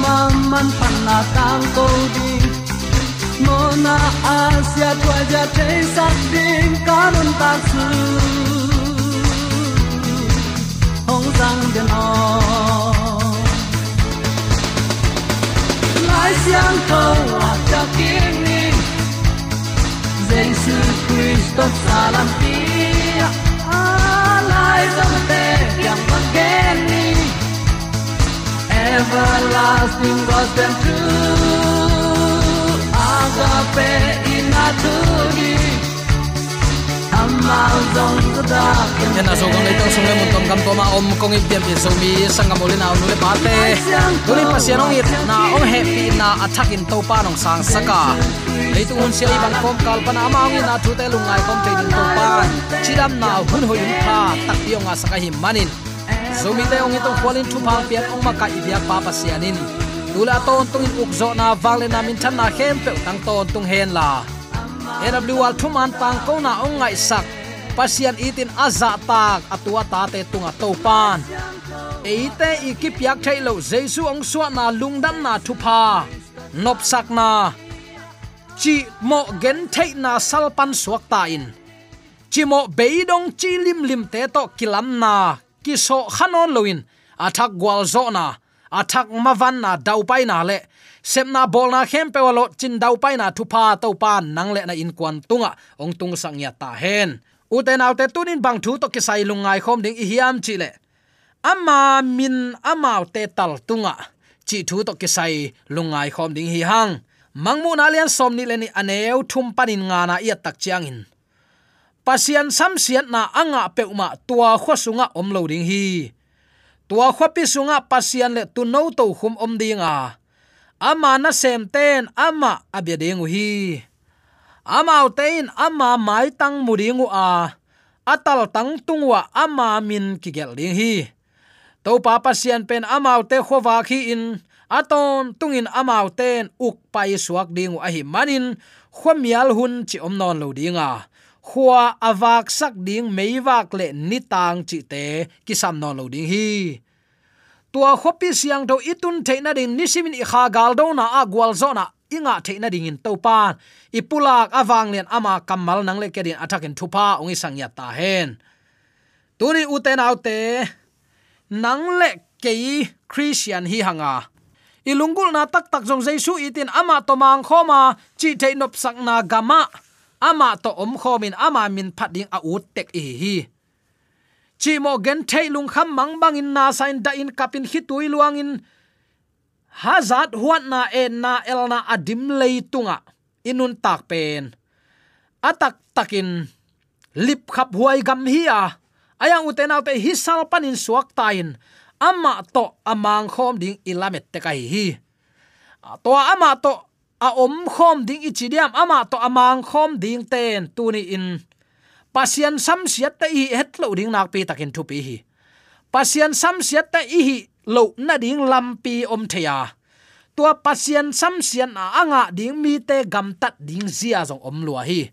khama 0.06 0.50
man 0.50 0.68
pan 0.78 0.96
na 1.06 1.18
tang 1.36 1.64
ko 1.76 1.86
ding 2.14 2.44
mo 3.46 3.60
na 3.84 3.96
asia 4.34 4.90
tua 5.02 5.18
ja 5.32 5.42
te 5.56 5.68
sat 5.94 6.18
ding 6.32 6.74
kanun 6.88 7.30
ta 7.40 7.50
su 7.68 7.86
hong 11.08 11.28
sang 11.38 11.62
de 11.74 11.82
no. 11.90 12.04
Lai 16.08 16.32
siang 16.42 16.78
tho 16.90 17.02
a 17.48 17.52
ta 17.70 17.82
kin 17.96 18.34
ni 18.46 18.62
Jesus 20.28 20.96
Christ 21.08 21.58
salam 21.84 22.28
pia 22.40 23.28
a 23.78 23.80
ah, 23.80 24.38
lai 24.52 24.84
zong 24.96 25.18
te 25.30 25.44
yang 25.86 26.02
ma 26.10 26.20
gen 26.34 26.78
ni 26.90 26.95
everlasting 28.94 30.20
was 30.30 30.48
them 30.58 30.72
true. 30.82 31.56
Agape 33.06 33.90
inatu 34.36 34.94
ni 35.36 35.52
amao 37.20 37.80
zong 37.94 38.20
da 38.50 38.64
yan 39.16 39.28
aso 39.32 39.48
kong 39.48 39.64
leitong 39.64 39.92
sungai 39.94 40.14
mun 40.20 40.28
tom 40.32 40.44
kam 40.50 40.60
toma 40.66 40.84
om 40.96 41.06
kong 41.20 41.32
i 41.36 41.40
piam 41.48 41.62
pi 41.64 41.72
so 41.82 41.90
mi 42.00 42.10
sangam 42.36 42.60
olin 42.64 42.82
nu 43.00 43.06
le 43.10 43.16
pate 43.24 43.56
tuli 44.26 44.44
pasian 44.52 44.80
ong 44.84 44.92
it 45.00 45.08
na 45.30 45.38
om 45.56 45.64
happy, 45.72 46.12
na 46.20 46.28
attack 46.44 46.70
in 46.76 46.84
to 46.90 47.00
pa 47.08 47.24
nong 47.24 47.36
sang 47.44 47.64
saka. 47.64 48.00
Leitung 48.76 49.00
hun 49.00 49.12
sia 49.16 49.28
ibang 49.36 49.56
kom 49.64 49.76
kal 49.86 49.98
pan 50.04 50.16
ama 50.24 50.40
ngi 50.52 50.60
na 50.68 50.76
thu 50.84 50.92
te 50.98 51.08
lungai 51.12 51.40
kom 51.48 51.58
te 51.64 51.70
din 51.78 51.88
to 51.96 52.02
pa. 52.16 52.28
Chidam 52.84 53.12
na 53.22 53.30
hun 53.48 53.62
ho 53.68 53.72
yun 53.80 53.92
tak 54.04 54.56
piong 54.64 54.84
nga 54.84 54.94
saka 55.02 55.16
hi 55.16 55.30
manin 55.40 55.68
so 56.40 56.52
mi 56.56 56.64
te 56.70 56.76
ong 56.84 56.96
itong 56.98 57.18
kwalin 57.22 57.46
thu 57.50 57.58
phang 57.66 57.84
pian 57.88 58.04
ong 58.12 58.22
maka 58.26 58.46
ibyak 58.58 58.82
pa 58.88 59.12
sianin 59.20 59.56
tula 60.16 60.40
ton 60.46 60.64
tung 60.72 60.84
in 60.88 60.94
ukzo 61.02 61.28
na 61.36 61.52
wale 61.62 61.86
na 61.88 62.00
min 62.06 62.16
chan 62.22 62.34
na 62.36 62.46
khem 62.58 62.76
pe 62.84 62.92
tang 63.04 63.20
ton 63.26 63.44
tung 63.52 63.68
hen 63.72 63.92
la. 63.98 64.24
AWR 65.04 65.52
thuman 65.60 65.90
pang 66.00 66.18
ko 66.26 66.40
na, 66.40 66.64
ong 66.64 66.80
ngai 66.80 66.96
sak 66.96 67.26
pasian 67.76 68.16
itin, 68.16 68.48
aza 68.56 68.96
tak 69.08 69.44
atua 69.54 69.82
ta 69.92 70.08
te 70.12 70.24
tunga 70.32 70.52
topan 70.60 71.20
eite 72.00 72.50
ikipyak 72.70 73.18
thailo 73.24 73.60
jesu 73.60 74.08
ong 74.08 74.22
suwa 74.24 74.48
na, 74.56 74.64
lungdam 74.80 75.16
na 75.20 75.36
thupa 75.36 76.08
nop 76.64 76.80
sak 76.80 77.06
na. 77.12 77.52
Chi 78.56 78.88
mo 79.04 79.20
gen 79.42 79.68
thei 79.74 79.92
na, 79.92 80.12
salpan 80.28 80.72
suak 80.72 81.02
ta 81.12 81.28
in 81.28 81.44
chi 82.32 82.42
mo 82.50 82.60
beidong, 82.78 83.36
chi 83.40 83.50
lim 83.64 83.80
lim 83.88 84.02
te 84.12 84.22
to, 84.34 84.42
kilam 84.56 84.88
na 85.02 85.14
ki 85.66 85.74
so 85.86 85.98
khanon 86.16 86.50
loin 86.56 86.78
athak 87.26 87.50
gwal 87.60 87.82
zo 87.94 88.06
na. 88.16 88.38
Athak 88.70 89.06
mavan 89.10 89.56
na 89.64 89.76
dau 89.76 90.02
pai 90.10 90.22
na 90.30 90.42
le. 90.42 90.58
Semna 91.02 91.46
bol 91.46 91.70
na 91.74 91.80
khem 91.90 92.10
pe 92.14 92.20
walo 92.26 92.44
chin 92.58 92.78
dau 92.82 92.94
pai 93.02 93.14
na 93.16 93.30
thupa 93.36 93.62
to 93.82 93.94
pa 94.02 94.12
nang 94.20 94.50
le 94.54 94.60
na 94.66 94.74
in 94.82 94.90
kwan 94.98 95.16
tunga. 95.28 95.50
Ong 95.82 95.94
tung 95.98 96.14
sang 96.22 96.38
ya 96.38 96.50
ta 96.50 96.70
hen. 96.82 97.10
Uten 97.50 97.80
autte 97.86 98.06
tunin 98.14 98.42
bang 98.42 98.58
thu 98.64 98.78
to 98.82 98.86
kisai 98.94 99.22
lungai 99.30 99.58
khom 99.64 99.78
ding 99.84 99.96
i 100.02 100.04
hiam 100.10 100.36
chi 100.44 100.54
le. 100.62 100.70
Ama 101.50 102.02
min 102.02 102.36
amau 102.72 103.02
te 103.14 103.22
tal 103.36 103.52
tunga. 103.68 103.94
Chi 104.48 104.58
thu 104.68 104.82
to 104.86 104.92
kisai 105.00 105.54
lungai 105.74 106.08
khom 106.14 106.30
ding 106.36 106.50
hi 106.54 106.62
hang. 106.70 106.92
Mangmu 107.44 107.70
na 107.78 107.86
lian 107.92 108.10
som 108.16 108.32
ni 108.36 108.44
le 108.50 108.56
ni 108.62 108.68
aneu 108.80 109.22
thum 109.30 109.46
panin 109.56 109.82
nga 109.88 110.00
na 110.08 110.14
ia 110.26 110.36
tak 110.44 110.56
chiang 110.62 110.86
in 110.90 110.98
pasian 112.06 112.54
sam 112.54 112.78
sian 112.78 113.10
na 113.10 113.26
anga 113.34 113.66
peuma 113.74 114.14
tua 114.30 114.54
khosunga 114.54 115.10
om 115.18 115.34
lo 115.34 115.42
ding 115.50 115.66
hi. 115.66 116.14
Tua 116.86 117.10
khopi 117.10 117.42
sunga 117.50 117.82
pasian 117.82 118.30
le 118.30 118.46
tu 118.46 118.62
no 118.62 118.94
to 118.94 119.10
khum 119.10 119.34
om 119.42 119.58
dinga 119.58 120.14
ama 120.78 121.18
na 121.18 121.34
sem 121.34 121.66
ten 121.66 122.06
ama 122.14 122.62
abya 122.70 122.94
ding 122.94 123.18
hi. 123.26 123.82
Ama 124.62 125.10
tein 125.10 125.50
ama 125.58 125.98
mai 125.98 126.30
tang 126.30 126.62
muringu 126.62 127.10
a. 127.10 127.58
Atal 128.06 128.46
tang 128.54 128.78
tungwa 128.86 129.26
ama 129.34 129.82
min 129.82 130.14
kigel 130.22 130.54
ding 130.54 130.78
hi. 130.78 131.10
To 131.82 131.98
pa 131.98 132.22
pasian 132.22 132.62
pen 132.62 132.86
ama 132.86 133.18
te 133.26 133.42
khowa 133.42 133.82
khi 133.82 134.14
in. 134.14 134.38
Aton 134.66 135.34
tungin 135.38 135.70
ama 135.70 136.06
ten 136.10 136.50
uk 136.58 136.78
pai 136.90 137.14
suak 137.18 137.50
ding 137.54 137.78
a 137.78 137.86
hi 137.90 138.02
manin 138.02 138.58
khomial 138.90 139.54
hun 139.54 139.86
chi 139.86 139.98
om 140.02 140.14
non 140.14 140.38
lo 140.42 140.50
dinga 140.50 141.06
khua 141.46 141.94
avak 142.02 142.50
sak 142.50 142.74
ding 142.74 143.06
meiwak 143.06 143.70
le 143.78 143.94
nitang 143.94 144.66
chi 144.66 144.82
te 144.82 145.30
kisam 145.46 145.78
non 145.78 145.94
lo 145.94 146.10
ding 146.10 146.26
hi. 146.26 146.82
Tua 147.70 147.94
khopi 147.94 148.34
siang 148.34 148.66
do 148.66 148.82
itun 148.82 149.22
theina 149.22 149.54
ding 149.54 149.78
nisimin 149.78 150.18
i 150.18 150.26
kha 150.26 150.50
gal 150.50 150.74
do 150.74 150.90
na 150.90 151.22
agual 151.22 151.52
gwal 151.52 151.52
zona 151.54 151.84
inga 152.10 152.42
theina 152.42 152.66
ding 152.66 152.90
in 152.90 152.98
topan 152.98 153.54
ipulak 153.94 154.50
awang 154.50 154.90
len 154.90 155.06
ama 155.06 155.38
kamal 155.48 155.86
nang 155.86 156.02
le 156.02 156.10
kedin 156.10 156.38
athakin 156.42 156.74
thupa 156.74 157.22
ongi 157.22 157.38
sangya 157.38 157.68
ta 157.70 157.94
hen. 157.94 158.28
Tuni 159.38 159.62
uten 159.68 160.02
autte 160.02 160.66
nang 161.62 161.82
le 162.00 162.10
kei 162.42 162.90
christian 163.06 163.64
hi 163.70 163.78
hanga. 163.86 164.26
Ilungul 164.86 165.34
na 165.34 165.46
tak 165.50 165.70
tak 165.70 165.82
jong 165.82 166.02
jaisu 166.02 166.38
itin 166.42 166.70
ama 166.70 167.02
tomang 167.06 167.42
khoma 167.42 167.94
chi 168.18 168.34
theinop 168.34 168.74
sakna 168.74 169.22
gama 169.22 169.85
ama 170.30 170.48
to 170.62 170.70
om 170.82 170.92
khomin, 171.00 171.34
ama 171.46 171.62
min 171.76 171.88
phat 171.96 172.10
ding 172.14 172.30
a 172.36 172.38
ut 172.52 172.64
tek 172.74 172.88
e 173.02 173.04
hi. 173.20 173.36
Chi 174.60 174.72
mo 174.84 174.92
gen 175.04 175.20
thei 175.30 175.46
lung 175.54 175.68
kham 175.68 175.88
mang 175.98 176.12
bang 176.20 176.36
in 176.40 176.50
na 176.56 176.72
sain 176.78 177.02
da 177.04 177.10
in 177.20 177.30
kapin 177.38 177.64
hi 177.70 177.80
tui 177.88 178.06
luang 178.12 178.36
in. 178.42 178.50
Hazat 179.82 180.30
huat 180.40 180.62
na 180.72 180.80
e 181.00 181.04
na 181.22 181.32
el 181.50 181.60
na 181.72 181.78
adim 181.94 182.22
lei 182.40 182.64
tunga. 182.72 182.98
Inun 183.50 183.76
tak 183.84 184.08
pen. 184.08 184.56
Atak 185.48 185.76
takin. 185.96 186.48
Lip 187.14 187.42
khap 187.54 187.70
huai 187.76 188.00
gam 188.00 188.24
hi 188.24 188.42
a. 188.48 188.62
Ayang 189.22 189.48
uten 189.48 189.72
autte 189.72 189.92
hi 190.04 190.12
sal 190.16 190.48
panin 190.50 190.76
suak 190.76 191.12
tain 191.16 191.56
ama 192.00 192.44
to 192.52 192.76
amang 192.84 193.28
khom 193.28 193.56
ding 193.60 193.76
ilamet 193.84 194.24
te 194.32 194.38
kai 194.40 194.60
hi. 194.72 194.86
To 196.02 196.10
ama 196.12 196.56
to 196.64 196.72
a 197.20 197.28
om 197.36 197.64
khom 197.64 198.04
ding 198.04 198.22
ichidiam 198.22 198.70
ama 198.74 199.04
to 199.10 199.16
amang 199.16 199.62
khom 199.64 199.96
ding 200.00 200.24
ten 200.24 200.68
tuni 200.76 201.02
in. 201.16 201.40
Pasian 202.12 202.56
sam 202.58 202.88
siat 202.88 203.20
ta 203.20 203.26
i 203.28 203.52
het 203.52 203.78
lo 203.80 203.94
ding 203.94 204.10
nak 204.12 204.32
pi 204.32 204.44
takin 204.48 204.72
thu 204.72 204.82
pi 204.84 204.98
hi. 205.06 205.16
Pasian 205.92 206.32
sam 206.34 206.60
siat 206.60 206.92
ta 206.92 207.00
i 207.00 207.20
hi 207.28 207.38
lo 207.66 207.94
na 207.96 208.16
ding 208.16 208.40
lampi 208.44 209.04
om 209.08 209.24
theya 209.28 209.76
tua 210.36 210.52
pasian 210.52 211.16
sam 211.16 211.40
sian 211.40 211.72
a 211.80 212.04
anga 212.04 212.28
ding 212.28 212.60
mi 212.60 212.76
te 212.78 213.08
gam 213.08 213.32
tat 213.40 213.56
ding 213.56 213.88
zia 213.88 214.20
zong 214.28 214.44
om 214.44 214.60
lua 214.66 214.84
hi. 214.84 215.08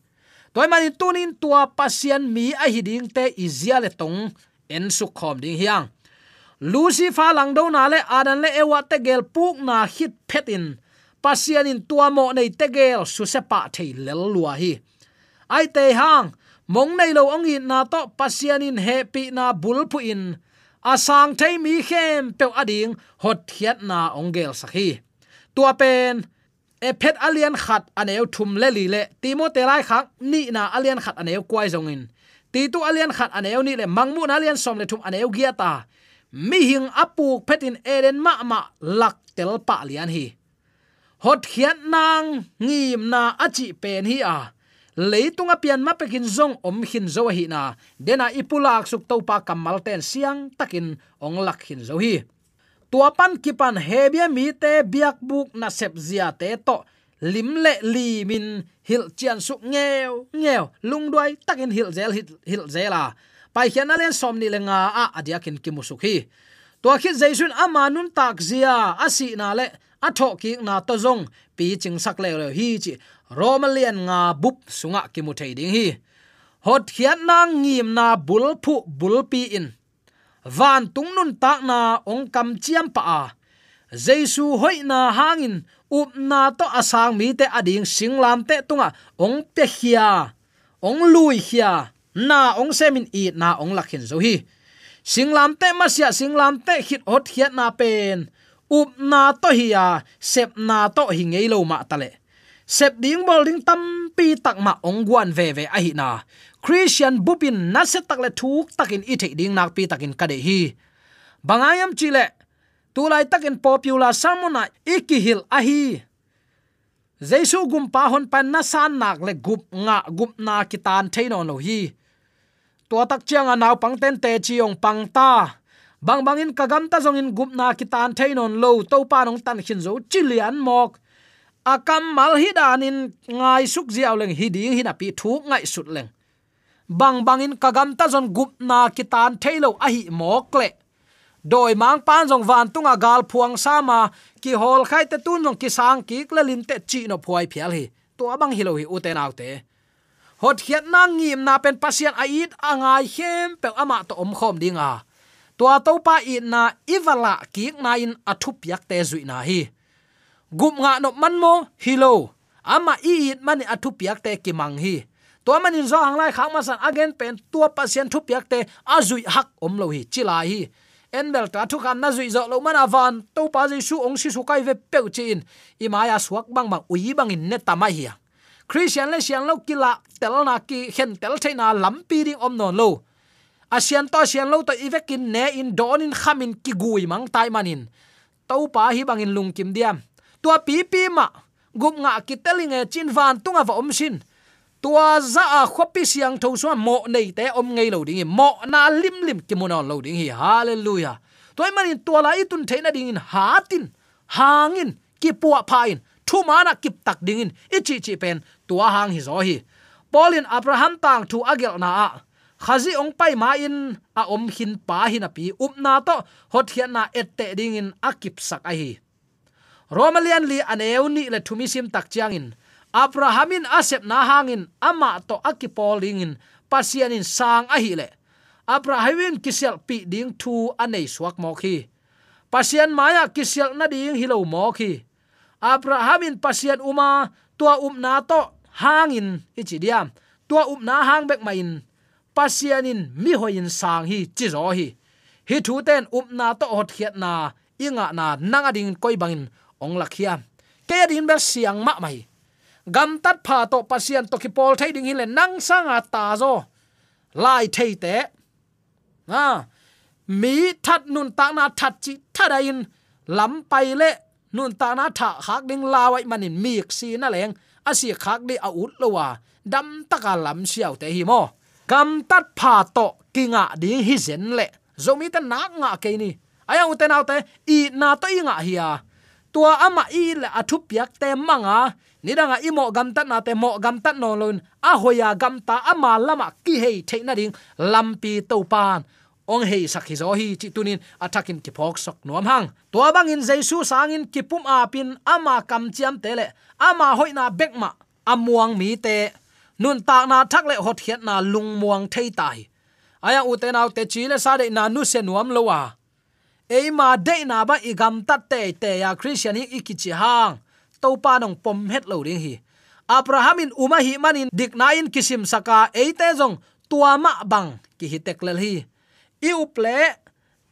Toy 0.54 0.68
mani 0.68 0.92
tunin 0.92 1.32
tua 1.42 1.72
pasian 1.72 2.28
mi 2.28 2.52
a 2.52 2.68
hi 2.68 2.84
ding 2.84 3.08
te 3.08 3.32
izia 3.40 3.80
le 3.80 3.90
tong 3.90 4.36
en 4.68 4.92
su 4.92 5.08
khom 5.08 5.40
ding 5.40 5.56
hiang. 5.56 5.88
Lucifer 6.60 7.32
lang 7.32 7.56
do 7.56 7.72
na 7.72 7.88
le 7.88 8.00
adan 8.08 8.44
le 8.44 8.50
ewa 8.60 8.84
te 8.84 9.00
gel 9.00 9.24
puk 9.24 9.64
na 9.64 9.88
hit 9.88 10.14
phetin 10.28 10.76
pasian 11.24 11.70
in 11.72 11.80
tua 11.90 12.08
mo 12.16 12.26
nei 12.36 12.50
tegel 12.60 13.02
su 13.14 13.24
se 13.34 13.42
pa 13.50 13.60
thei 13.76 13.92
lel 14.06 14.24
lua 14.34 14.54
hi. 14.62 14.74
Ai 15.56 15.66
te 15.76 15.86
hang, 16.00 16.28
mong 16.74 16.94
nei 17.00 17.12
lo 17.18 17.24
ong 17.36 17.48
in 17.56 17.64
na 17.72 17.78
to 17.92 18.02
pasian 18.20 18.62
in 18.68 18.78
happy 18.88 19.32
na 19.32 19.46
bul 19.54 19.88
pu 19.92 20.00
in. 20.14 20.24
Asang 20.92 21.32
thei 21.40 21.56
mi 21.64 21.80
khem 21.90 22.36
pe 22.38 22.46
ading 22.62 22.94
hot 23.24 23.48
hiat 23.56 23.80
na 23.90 24.12
ong 24.20 24.36
gel 24.36 24.54
sakhi 24.62 24.90
tua 25.56 25.74
pen 25.74 26.26
e 26.82 26.90
phet 27.02 27.16
alian 27.28 27.56
khat 27.56 27.84
aneu 27.96 28.26
thum 28.34 28.58
le 28.62 28.70
li 28.78 28.86
le. 28.94 29.02
Timo 29.22 29.50
te 29.56 29.62
lai 29.66 29.82
khak, 29.90 30.06
ni 30.20 30.52
na 30.52 30.70
alian 30.76 31.00
khat 31.00 31.16
aneu 31.22 31.42
kwai 31.50 31.68
zong 31.74 31.90
in. 31.94 32.02
Ti 32.52 32.68
tu 32.74 32.80
alian 32.90 33.14
khat 33.18 33.32
aneu 33.38 33.62
ni 33.64 33.74
le 33.80 33.86
mangmu 33.98 34.28
na 34.28 34.36
alian 34.38 34.58
som 34.58 34.78
le 34.78 34.86
thum 34.86 35.02
aneu 35.08 35.30
gia 35.36 35.52
ta. 35.54 35.72
Mi 36.32 36.60
hing 36.70 36.88
apuk 37.04 37.46
phetin 37.48 37.78
eren 37.86 38.18
ma 38.26 38.34
ma 38.44 38.60
lak 38.82 39.18
tel 39.36 39.60
pa 39.68 39.86
lian 39.88 40.10
hi 40.10 40.26
hot 41.24 41.48
khiat 41.48 41.80
nang 41.88 42.52
ngim 42.60 43.08
na 43.08 43.32
achi 43.40 43.72
pen 43.72 44.04
hi 44.04 44.20
a. 44.20 44.52
Leitunga 44.94 45.58
pian 45.58 45.82
ma 45.82 45.96
pekin 45.96 46.28
zong 46.28 46.60
om 46.62 46.84
hin 46.84 47.08
zo 47.08 47.32
hi 47.32 47.48
na. 47.48 47.80
Dena 47.98 48.28
ipulak 48.30 48.86
suk 48.86 49.08
to 49.08 49.24
pa 49.24 49.40
kamal 49.40 49.80
ten 49.80 50.04
siang 50.04 50.52
takin 50.60 51.00
ong 51.24 51.40
lak 51.42 51.64
hin 51.64 51.82
zo 51.82 51.98
hi. 51.98 52.28
Tua 52.92 53.10
pan 53.10 53.40
kipan 53.40 53.80
hebia 53.80 54.28
mi 54.30 54.54
te 54.54 54.84
biak 54.86 55.18
buk 55.24 55.56
na 55.58 55.72
sep 55.72 55.96
zia 55.98 56.30
te 56.36 56.60
to. 56.60 56.84
Lim 57.24 57.56
le 57.64 57.80
li 57.82 58.28
min 58.28 58.68
hil 58.84 59.08
chian 59.16 59.40
suk 59.40 59.64
nghèo 59.64 60.28
nghèo 60.36 60.76
lung 60.84 61.08
đuôi 61.08 61.40
takin 61.48 61.72
hil 61.72 61.90
zel 61.96 62.12
hil, 62.12 62.28
hil 62.46 62.68
zela. 62.68 63.16
Pai 63.56 63.72
khian 63.72 63.90
alen 63.90 64.14
som 64.14 64.36
ni 64.36 64.52
lenga 64.52 64.92
a 64.92 65.04
adiakin 65.18 65.58
kimusuk 65.58 66.04
hi. 66.04 66.28
Tua 66.84 67.00
khit 67.00 67.16
jaisun 67.16 67.56
ama 67.56 67.88
nun 67.90 68.12
tak 68.12 68.44
zia 68.44 69.00
asi 69.00 69.40
na 69.40 69.56
le 69.56 69.72
a 70.08 70.10
tho 70.18 70.28
ki 70.42 70.52
na 70.66 70.80
to 70.88 70.96
zong, 71.04 71.24
pi 71.58 71.66
ching 71.82 72.00
sak 72.04 72.18
le 72.24 72.30
le 72.42 72.48
hi 72.58 72.68
chi 72.84 72.94
romalian 73.40 73.98
nga 74.08 74.20
bup 74.42 74.58
sunga 74.80 75.02
ki 75.14 75.22
mu 75.26 75.34
thei 75.40 75.54
ding 75.58 75.74
hi. 75.76 75.88
Hot 76.66 76.86
khiat 76.96 77.20
na 77.28 77.38
ngim 77.48 77.90
na 77.98 78.16
bul 78.28 78.46
phu 78.64 78.76
bul 79.00 79.16
pi 79.32 79.42
in. 79.58 79.68
Van 80.58 80.84
tung 80.94 81.12
nun 81.16 81.32
tak 81.44 81.60
na 81.70 81.80
ong 82.12 82.28
kam 82.34 82.50
chiam 82.64 82.88
pa 82.96 83.04
a. 83.20 83.22
Jesu 84.06 84.58
hoi 84.62 84.82
na 84.90 85.14
hangin, 85.14 85.56
up 85.92 86.10
na 86.18 86.50
to 86.50 86.66
asang 86.80 87.14
mi 87.20 87.34
te 87.40 87.46
ading 87.60 87.86
singlam 87.86 88.42
te 88.48 88.56
tunga 88.68 88.90
ong 89.22 89.46
pe 89.56 89.66
khia 89.70 90.34
ong 90.82 91.02
lui 91.14 91.38
khia 91.38 91.94
na 92.18 92.58
ong 92.58 92.74
semin 92.74 93.06
i 93.14 93.30
na 93.38 93.56
ong 93.62 93.74
lakhin 93.78 94.02
zo 94.02 94.18
hi. 94.18 94.42
Singlam 95.04 95.54
te 95.60 95.68
masia 95.78 96.10
singlam 96.16 96.64
te 96.66 96.80
hit 96.82 97.04
hot 97.06 97.28
hiat 97.28 97.54
na 97.54 97.70
pen 97.70 98.33
up 98.74 98.90
na 98.98 99.38
to 99.38 99.50
hiya 99.54 100.02
sep 100.18 100.58
na 100.58 100.90
to 100.90 101.06
hi 101.14 101.24
ngei 101.30 101.48
lo 101.54 101.62
ma 101.62 101.86
tale. 101.86 102.10
Sep 102.66 102.98
ding 102.98 103.22
bol 103.28 103.46
ding 103.46 103.62
tam 103.62 104.10
pi 104.18 104.34
tak 104.46 104.58
ma 104.58 104.74
ong 104.82 105.06
guan 105.06 105.30
ve 105.38 105.48
ve 105.58 105.66
a 105.70 105.78
hi 105.78 105.92
na. 105.94 106.26
Christian 106.64 107.20
bupin 107.26 107.76
na 107.76 107.86
se 107.86 108.00
tak 108.02 108.20
le 108.24 108.30
thuk 108.32 108.72
takin 108.78 109.04
i 109.06 109.16
the 109.22 109.30
ding 109.38 109.54
nak 109.54 109.76
pi 109.76 109.86
takin 109.86 110.14
ka 110.20 110.26
de 110.32 110.38
hi. 110.48 110.60
Bangayam 111.44 111.92
chile 112.00 112.26
tulai 112.96 113.26
takin 113.30 113.60
popular 113.60 114.14
samona 114.16 114.64
ikihil 114.88 115.44
a 115.52 115.60
hi. 115.60 116.02
Jesu 117.24 117.60
gum 117.72 117.88
pa 117.94 118.10
hon 118.12 118.26
pan 118.32 118.48
na 118.52 118.62
san 118.64 119.00
nak 119.00 119.20
le 119.20 119.34
gup 119.36 119.64
nga 119.72 119.98
gup 120.18 120.34
na 120.40 120.64
kitan 120.64 121.12
theino 121.14 121.44
no 121.44 121.56
hi. 121.60 121.94
To 122.90 122.96
tak 123.10 123.22
chiang 123.28 123.52
a 123.52 123.56
naw 123.56 123.76
pang 123.82 123.96
ten 124.02 124.16
te 124.24 124.32
chiong 124.40 124.76
pang 124.84 125.08
ta 125.08 125.63
bang 126.04 126.22
bangin 126.28 126.52
kagam 126.52 126.92
ta 126.92 127.00
zong 127.00 127.16
in 127.16 127.32
gup 127.38 127.52
na 127.56 127.72
kitan 127.80 128.12
thainon 128.18 128.60
lo 128.64 128.84
to 128.92 128.98
pa 129.12 129.24
nong 129.24 129.40
tan 129.46 129.60
khin 129.66 129.80
zo 129.86 129.94
chilian 130.12 130.56
mok. 130.68 131.00
Akam 131.74 132.04
mal 132.18 132.36
hi 132.36 132.52
danin 132.60 132.98
ngai 133.40 133.64
suk 133.74 133.88
jiaw 133.96 134.16
leng 134.20 134.36
hi 134.40 134.48
ding 134.56 134.76
hin 134.78 134.92
api 134.92 135.08
pi 135.10 135.16
thu 135.20 135.32
ngai 135.50 135.64
sut 135.74 135.88
leng. 135.96 136.10
Bang 137.00 137.18
bangin 137.28 137.54
kagam 137.64 137.90
ta 138.00 138.06
zon 138.14 138.28
gup 138.36 138.52
na 138.60 138.80
kitan 138.98 139.32
thailo 139.44 139.70
a 139.86 139.88
hi 139.96 140.02
mok 140.20 140.56
le. 140.60 140.70
Doi 141.52 141.74
mang 141.82 142.00
pan 142.08 142.28
zong 142.28 142.44
van 142.50 142.68
tunga 142.74 142.96
gal 143.04 143.22
phuang 143.32 143.56
sama 143.66 144.00
ki 144.44 144.52
hol 144.62 144.82
khai 144.90 145.06
te 145.12 145.18
tun 145.26 145.44
jong 145.46 145.60
ki 145.62 145.70
sang 145.78 146.00
ki 146.08 146.18
klalin 146.30 146.62
te 146.70 146.76
chi 146.90 147.08
no 147.08 147.16
phuai 147.26 147.46
phial 147.52 147.72
hi. 147.78 147.86
To 148.18 148.24
abang 148.34 148.52
hilo 148.58 148.76
hi 148.80 148.86
uten 148.96 149.18
autte 149.24 149.50
hot 150.44 150.60
khiat 150.60 150.84
na 150.92 151.08
ngim 151.08 151.40
na 151.48 151.56
pen 151.64 151.80
pasien 151.80 152.12
ait 152.20 152.52
angai 152.60 153.08
hem 153.16 153.56
pe 153.56 153.70
ama 153.80 154.04
to 154.04 154.14
om 154.20 154.36
khom 154.36 154.60
dinga 154.60 154.92
tua 155.58 155.80
topa 155.80 156.22
i 156.26 156.40
na 156.42 156.74
iwala 156.88 157.42
ki 157.54 157.74
na 157.82 157.98
in 157.98 158.16
athup 158.26 158.66
yak 158.66 158.88
te 158.88 159.00
zui 159.04 159.26
na 159.26 159.42
hi. 159.42 159.70
Gup 160.52 160.76
nga 160.78 161.00
no 161.02 161.12
man 161.12 161.36
mo 161.40 161.68
hilo 161.78 162.34
ama 162.64 162.98
i 163.04 163.34
it 163.34 163.42
mani 163.42 163.66
athup 163.66 164.02
yak 164.02 164.24
te 164.24 164.38
ki 164.38 164.54
mang 164.54 164.78
hi. 164.78 165.06
Tua 165.46 165.60
man 165.60 165.76
in 165.76 165.88
zo 165.88 166.00
ang 166.00 166.18
lai 166.18 166.32
khang 166.32 166.54
ma 166.54 166.62
san 166.62 166.80
again 166.82 167.14
pen 167.14 167.38
tua 167.52 167.70
pasien 167.70 168.10
thup 168.10 168.30
yak 168.30 168.50
te 168.50 168.66
azui 168.86 169.24
hak 169.28 169.50
om 169.62 169.78
lo 169.78 169.90
hi 169.90 170.04
chila 170.06 170.42
hi. 170.46 170.70
Enbel 171.14 171.52
ta 171.54 171.66
thu 171.70 171.78
kham 171.78 172.02
na 172.02 172.10
zui 172.10 172.30
zo 172.30 172.48
lo 172.50 172.58
man 172.60 172.76
avan 172.76 173.22
to 173.36 173.50
pa 173.54 173.68
ji 173.70 173.82
su 173.82 174.02
ong 174.02 174.18
si 174.18 174.34
su 174.34 174.42
kai 174.44 174.62
ve 174.66 174.74
pe 174.76 175.06
chin 175.14 175.46
i 175.80 175.88
ma 175.88 176.10
ya 176.10 176.18
suak 176.18 176.50
bang 176.50 176.70
bang 176.70 176.84
ui 176.90 177.14
bang 177.14 177.30
in 177.30 177.50
ne 177.50 177.58
ta 177.58 177.76
mai 177.76 177.94
hi 177.94 178.10
christian 178.68 179.12
le 179.12 179.22
sian 179.22 179.46
lo 179.46 179.62
kila 179.62 180.02
tel 180.20 180.44
na 180.48 180.60
ki, 180.60 180.90
hen 180.98 181.16
tel 181.22 181.38
thaina 181.38 181.74
lampi 181.74 182.24
ding 182.24 182.42
om 182.42 182.56
non 182.58 182.76
lo 182.76 183.04
asian 183.74 184.06
to 184.08 184.18
asian 184.22 184.50
lo 184.54 184.62
to 184.62 184.74
ivekin 184.78 185.34
ne 185.34 185.50
in 185.60 185.74
don 185.76 186.02
in 186.02 186.14
khamin 186.14 186.54
ki 186.64 186.74
gui 186.78 187.06
mang 187.06 187.26
tai 187.28 187.50
manin. 187.50 187.90
To 188.48 188.68
pa 188.68 188.94
hi 188.94 189.04
bangin 189.04 189.34
lung 189.34 189.52
kim 189.52 189.74
diam. 189.74 190.02
Tua 190.42 190.60
pi 190.60 190.84
pi 190.84 191.08
ma, 191.10 191.28
gup 191.74 191.96
nga 191.98 192.22
ki 192.22 192.36
telinge 192.38 192.86
chin 192.92 193.10
van 193.10 193.40
tunga 193.40 193.64
va 193.64 193.74
om 193.82 193.92
sin. 193.92 194.22
Tua 194.84 195.22
za 195.24 195.64
a 195.64 195.68
khopi 195.68 196.04
siang 196.06 196.38
tho 196.38 196.56
so 196.56 196.76
mo 196.76 197.04
nei 197.08 197.32
te 197.32 197.48
om 197.56 197.68
ngei 197.76 197.90
lo 197.90 198.04
ding 198.04 198.28
mo 198.28 198.60
na 198.68 198.90
lim 198.90 199.18
lim 199.28 199.40
ki 199.48 199.56
monon 199.56 199.88
lo 199.88 200.02
ding 200.02 200.16
hi. 200.16 200.28
Hallelujah. 200.30 201.18
Toy 201.56 201.72
manin 201.76 202.00
tua 202.06 202.22
la 202.22 202.36
itun 202.36 202.68
theina 202.68 202.92
ding 202.92 203.10
in. 203.10 203.20
Hatin 203.32 203.90
hangin 204.36 205.00
ki 205.22 205.32
puwa 205.32 205.64
phain 205.64 206.02
thu 206.28 206.44
mana 206.44 206.76
kip 206.76 207.00
tak 207.06 207.20
dingin 207.24 207.52
ichi 207.72 208.00
chi 208.06 208.16
pen 208.16 208.44
tua 208.68 208.92
hang 208.92 209.12
hi 209.16 209.22
zo 209.24 209.40
hi. 209.40 209.64
Polin 210.12 210.46
abraham 210.46 211.00
tang 211.00 211.24
thu 211.26 211.42
agel 211.48 211.80
na 211.80 211.90
a 212.06 212.10
khazi 212.64 212.96
ong 213.02 213.12
pai 213.20 213.34
ma 213.36 213.52
in 213.66 214.00
a 214.16 214.24
om 214.36 214.48
hin 214.56 214.80
pa 214.88 215.12
hin 215.12 215.28
api 215.28 215.52
up 215.60 215.76
na 215.84 216.00
to, 216.08 216.18
hot 216.54 216.68
hian 216.74 216.92
na 216.96 217.12
ette 217.12 217.48
ding 217.60 217.76
in 217.76 217.90
akip 218.10 218.40
sak 218.40 218.64
a 218.64 218.74
hi. 218.80 218.92
Romalian 219.92 220.48
li 220.52 220.60
an 220.72 220.80
euni 220.80 221.28
le 221.34 221.40
thumi 221.44 221.68
sim 221.68 221.88
tak 221.94 222.08
chiang 222.12 222.34
in. 222.40 222.48
Abrahamin 222.94 223.66
asep 223.68 224.02
na 224.08 224.24
hangin 224.30 224.64
ama 224.82 225.20
to 225.28 225.36
akipol 225.50 226.00
ding 226.00 226.24
in, 226.26 226.32
pasian 226.72 227.12
in 227.12 227.26
sang 227.28 227.66
a 227.68 227.78
hi 227.84 227.94
le. 228.00 228.08
Abrahamin 228.64 229.44
kisel 229.44 229.76
pi 229.88 230.08
ding 230.08 230.32
thu 230.40 230.72
anei 230.80 231.04
suak 231.04 231.36
mo 231.36 231.52
khi 231.52 231.92
pasian 232.54 232.94
maya 232.94 233.26
kisel 233.26 233.74
na 233.74 233.90
ding 233.90 234.14
hilo 234.14 234.38
mo 234.46 234.70
khi 234.70 235.02
abrahamin 235.58 236.38
pasian 236.38 236.78
uma, 236.86 237.34
tua 237.58 237.82
um 237.82 237.98
na 237.98 238.22
to 238.22 238.54
hangin 238.78 239.42
ichidiam 239.58 240.14
tua 240.46 240.70
um 240.70 240.78
na 240.86 241.02
hang 241.02 241.26
bek 241.26 241.42
main 241.42 241.82
pasianin 242.36 243.02
mi 243.24 243.32
hoin 243.42 243.70
sang 243.70 244.06
hi 244.10 244.18
chi 244.38 244.48
zo 244.54 244.70
hi. 244.78 244.88
Hi 245.50 245.58
thu 245.66 245.82
ten 245.88 246.04
up 246.18 246.28
na 246.32 246.54
to 246.60 246.66
hot 246.66 246.90
khiat 246.96 247.16
na, 247.24 247.52
inga 247.86 248.06
na 248.18 248.26
nanga 248.52 248.72
ding 248.76 248.96
koi 249.04 249.16
bangin 249.22 249.44
ong 249.84 249.96
lakhia 250.02 250.34
ke 250.88 251.00
din 251.10 251.26
ber 251.30 251.40
siang 251.40 251.80
ma 251.88 251.94
mai. 252.04 252.18
Gam 252.96 253.20
tat 253.24 253.38
pha 253.46 253.58
to 253.72 253.78
pasian 253.90 254.26
to 254.32 254.38
ki 254.44 254.50
pol 254.58 254.74
thai 254.80 254.92
ding 254.96 255.08
hi 255.10 255.14
le 255.20 255.26
nang 255.38 255.56
sanga 255.68 255.98
ta 256.14 256.24
zo. 256.42 256.54
Lai 257.44 257.66
thei 257.76 257.94
te. 258.04 258.16
À 259.28 259.66
mi 260.40 260.56
that 260.86 261.04
nun 261.14 261.30
ta 261.38 261.46
na 261.58 261.70
that 261.80 261.96
chi 262.04 262.14
thada 262.36 262.60
in. 262.70 262.80
Lam 263.38 263.54
pai 263.72 263.88
le 264.02 264.10
nun 264.56 264.72
ta 264.80 264.90
na 264.98 265.06
tha 265.20 265.30
khak 265.46 265.64
ding 265.70 265.84
lawai 265.94 266.24
manin 266.32 266.56
mi 266.64 266.74
si 266.98 267.18
na 267.18 267.28
leng. 267.36 267.54
Asi 267.90 268.10
khak 268.24 268.42
di 268.48 268.56
a 268.68 268.70
ut 268.82 268.94
lowa 269.02 269.28
dam 269.74 269.88
taka 270.10 270.34
lam 270.46 270.60
siao 270.72 270.96
te 271.02 271.08
hi 271.16 271.24
mo 271.32 271.42
kam 271.94 272.26
tat 272.26 272.58
pha 272.58 272.82
to 272.90 273.08
kinga 273.30 273.78
ding 273.78 274.02
hi 274.02 274.16
zen 274.18 274.58
le. 274.58 274.66
Zomi 274.98 275.30
ta 275.30 275.40
nak 275.52 275.72
nga 275.78 275.92
ke 276.02 276.10
ni. 276.18 276.34
Aya 276.66 276.90
uten 276.90 277.14
te 277.30 277.38
i 277.70 277.94
na 277.94 278.18
to 278.22 278.26
i 278.34 278.42
nga 278.42 278.58
hi 278.66 278.76
tua 279.54 279.78
ama 279.86 280.04
i 280.10 280.34
le 280.42 280.50
athu 280.60 280.82
piak 280.90 281.14
te 281.22 281.30
manga 281.38 281.94
nidanga 282.26 282.58
imo 282.66 282.90
gam 282.96 283.14
tat 283.14 283.28
na 283.30 283.38
te, 283.46 283.54
mo 283.54 283.78
gam 283.78 284.02
tat 284.02 284.18
no 284.18 284.34
lun. 284.42 284.58
A 284.82 284.98
hoya 284.98 285.30
gam 285.42 285.62
ta 285.68 285.86
ama 285.86 286.18
lama 286.18 286.48
ki 286.66 286.76
hei 286.84 286.98
theina 287.10 287.34
ding 287.38 287.54
lampi 287.78 288.42
to 288.50 288.58
pan. 288.72 289.06
Ong 289.46 289.62
hei 289.70 289.86
sakhi 289.94 290.16
zo 290.22 290.34
hi 290.40 290.58
chi 290.62 290.68
tunin 290.76 290.98
attacking 291.22 291.62
ki 291.62 291.72
phok 291.78 291.96
sok 292.06 292.18
nuam 292.26 292.46
hang. 292.52 292.66
Tua 292.92 293.14
bangin 293.14 293.42
jesu 293.46 293.86
sangin 293.86 294.26
ki 294.34 294.42
pum 294.50 294.66
a 294.66 294.90
pin, 294.94 295.14
ama 295.34 295.62
kam 295.70 295.94
chiam 295.96 296.18
tele 296.24 296.46
ama 296.80 297.14
hoina 297.20 297.54
bekma 297.60 297.90
amuang 298.26 298.74
mi 298.80 298.98
te 298.98 299.43
nun 299.84 300.00
ta 300.08 300.18
na 300.32 300.38
thak 300.52 300.64
le 300.70 300.76
hot 300.86 301.00
hiat 301.04 301.22
na 301.28 301.36
lung 301.44 301.76
muang 301.82 302.06
thei 302.14 302.30
tai. 302.40 302.60
Aya 303.28 303.42
u 303.44 303.54
te 303.62 303.68
nau 303.76 303.88
te 303.96 304.04
chi 304.12 304.22
le 304.32 304.38
sa 304.46 304.56
de 304.60 304.66
na 304.72 304.84
nu 304.94 305.02
se 305.12 305.20
nuam 305.28 305.48
lo 305.56 305.62
wa. 305.70 305.82
Ei 306.72 306.88
ma 306.98 307.20
de 307.28 307.44
na 307.44 307.58
ba 307.68 307.76
igam 307.84 308.00
gam 308.00 308.16
tat 308.28 308.42
te 308.52 308.62
te 308.82 308.92
ya 309.04 309.12
christian 309.20 309.60
hi 309.60 309.66
ikichi 309.78 310.12
hang. 310.22 310.64
To 311.04 311.20
pa 311.24 311.36
nong 311.36 311.60
pom 311.64 311.92
het 311.92 312.08
lo 312.08 312.24
ring 312.24 312.40
hi. 312.40 312.56
Abrahamin 313.18 313.76
uma 313.76 314.00
hi 314.00 314.16
manin 314.24 314.48
dik 314.60 314.72
na 314.80 314.96
in 314.96 315.12
kisim 315.12 315.44
saka 315.44 315.92
ei 315.92 316.16
te 316.16 316.28
jong 316.40 316.56
tua 316.88 317.20
ma 317.20 317.44
bang 317.44 317.76
ki 318.00 318.08
hi 318.08 318.20
tek 318.24 318.40
lel 318.40 318.60
hi. 318.64 318.88
I 319.44 319.52
uple 319.52 320.00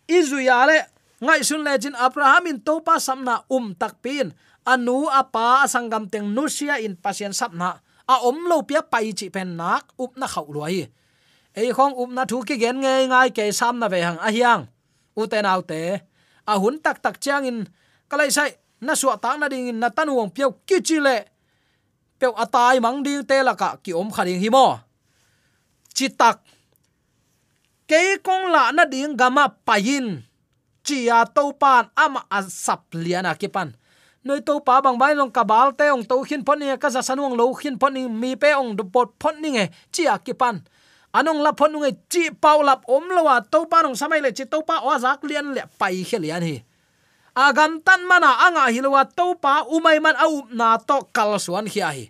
izuya 0.07 0.63
le, 0.69 0.79
ngai 1.19 1.43
sun 1.43 1.67
le 1.67 1.75
jin 1.75 1.95
abrahamin 2.05 2.63
to 2.63 2.79
pa 2.79 2.95
samna 2.95 3.43
um 3.51 3.75
tak 3.75 3.99
pin. 3.99 4.31
Anu 4.63 5.11
apa 5.11 5.67
sangam 5.67 6.07
teng 6.07 6.31
nusia 6.31 6.79
in 6.79 6.95
pasien 6.95 7.35
sapna 7.35 7.83
a 8.07 8.15
om 8.27 8.37
lo 8.49 8.61
pia 8.61 8.81
pai 8.81 9.13
chi 9.17 9.29
pen 9.29 9.57
nak 9.57 9.83
up 10.03 10.17
na 10.17 10.27
khau 10.27 10.47
lo 10.53 10.63
ei 11.53 11.71
khong 11.75 11.95
up 11.99 12.09
na 12.09 12.23
thu 12.25 12.41
ki 12.47 12.55
gen 12.57 12.79
nge 12.79 13.07
ngai 13.11 13.29
ke 13.35 13.51
sam 13.51 13.79
na 13.79 13.87
ve 13.87 13.99
hang 14.01 14.17
a 14.17 14.29
hiang. 14.31 14.63
U 15.19 15.27
te 15.27 15.41
nau 15.41 15.61
te. 15.61 15.99
A 16.47 16.53
hun 16.55 16.79
tak 16.79 17.03
tak 17.03 17.19
chang 17.21 17.43
in 17.45 17.67
kalai 18.09 18.31
sai 18.31 18.51
na 18.81 18.95
suwa 18.95 19.15
ta 19.23 19.35
na 19.37 19.47
ding 19.51 19.79
na 19.79 19.89
tan 19.89 20.09
wong 20.15 20.31
piao 20.31 20.51
ki 20.67 20.77
chi 20.87 20.97
le. 20.99 21.17
Piao 22.19 22.31
atai 22.43 22.79
mang 22.79 23.03
ding 23.03 23.23
te 23.27 23.43
la 23.43 23.53
ka 23.55 23.75
ki 23.83 23.91
om 23.93 24.09
khading 24.15 24.39
hi 24.39 24.49
mo. 24.49 24.79
Chi 25.95 26.07
tak. 26.07 26.39
Ke 27.89 28.23
kong 28.23 28.45
la 28.55 28.71
na 28.71 28.83
ding 28.85 29.19
gama 29.19 29.45
payin 29.67 30.23
ya 30.91 31.23
to 31.23 31.55
pan 31.55 31.87
ama 31.95 32.27
asap 32.27 32.99
liana 32.99 33.31
kipan 33.39 33.71
noi 34.23 34.41
to 34.45 34.59
pa 34.61 34.81
bang 34.81 34.97
bai 35.01 35.13
long 35.17 35.33
kabal 35.33 35.73
te 35.73 35.89
ong 35.89 36.05
to 36.05 36.21
khin 36.29 36.45
phon 36.45 36.59
ni 36.61 36.69
ka 36.77 36.89
za 36.93 37.01
sanuang 37.01 37.33
lo 37.33 37.53
khin 37.57 37.79
phon 37.81 37.93
ni 37.93 38.05
mi 38.05 38.35
pe 38.37 38.53
ong 38.53 38.77
du 38.77 38.83
pot 38.85 39.09
phon 39.17 39.41
ni 39.41 39.49
nge 39.57 39.65
chia 39.91 40.13
à 40.13 40.21
kipan 40.21 40.61
anong 41.13 41.41
la 41.41 41.51
phon 41.57 41.73
nge 41.81 41.91
chi 42.11 42.29
pau 42.29 42.61
lap 42.61 42.85
om 42.85 43.09
lowa 43.09 43.41
à, 43.41 43.41
to 43.41 43.65
pa 43.65 43.81
nong 43.81 43.97
samai 43.97 44.21
le 44.21 44.29
chi 44.31 44.45
to 44.45 44.61
pa 44.61 44.85
o 44.85 44.93
zak 44.97 45.25
lian 45.25 45.53
le 45.57 45.65
pai 45.79 46.05
khelian 46.05 46.43
hi 46.45 46.61
agam 47.35 47.81
tan 47.81 48.05
mana 48.05 48.29
anga 48.45 48.69
à, 48.69 48.71
hilwa 48.71 49.05
to 49.17 49.33
pa 49.41 49.65
umai 49.75 49.97
man 49.97 50.15
au 50.21 50.45
na 50.53 50.77
to 50.77 51.01
kal 51.15 51.39
suan 51.41 51.65
hi 51.65 51.81
hi 51.81 52.05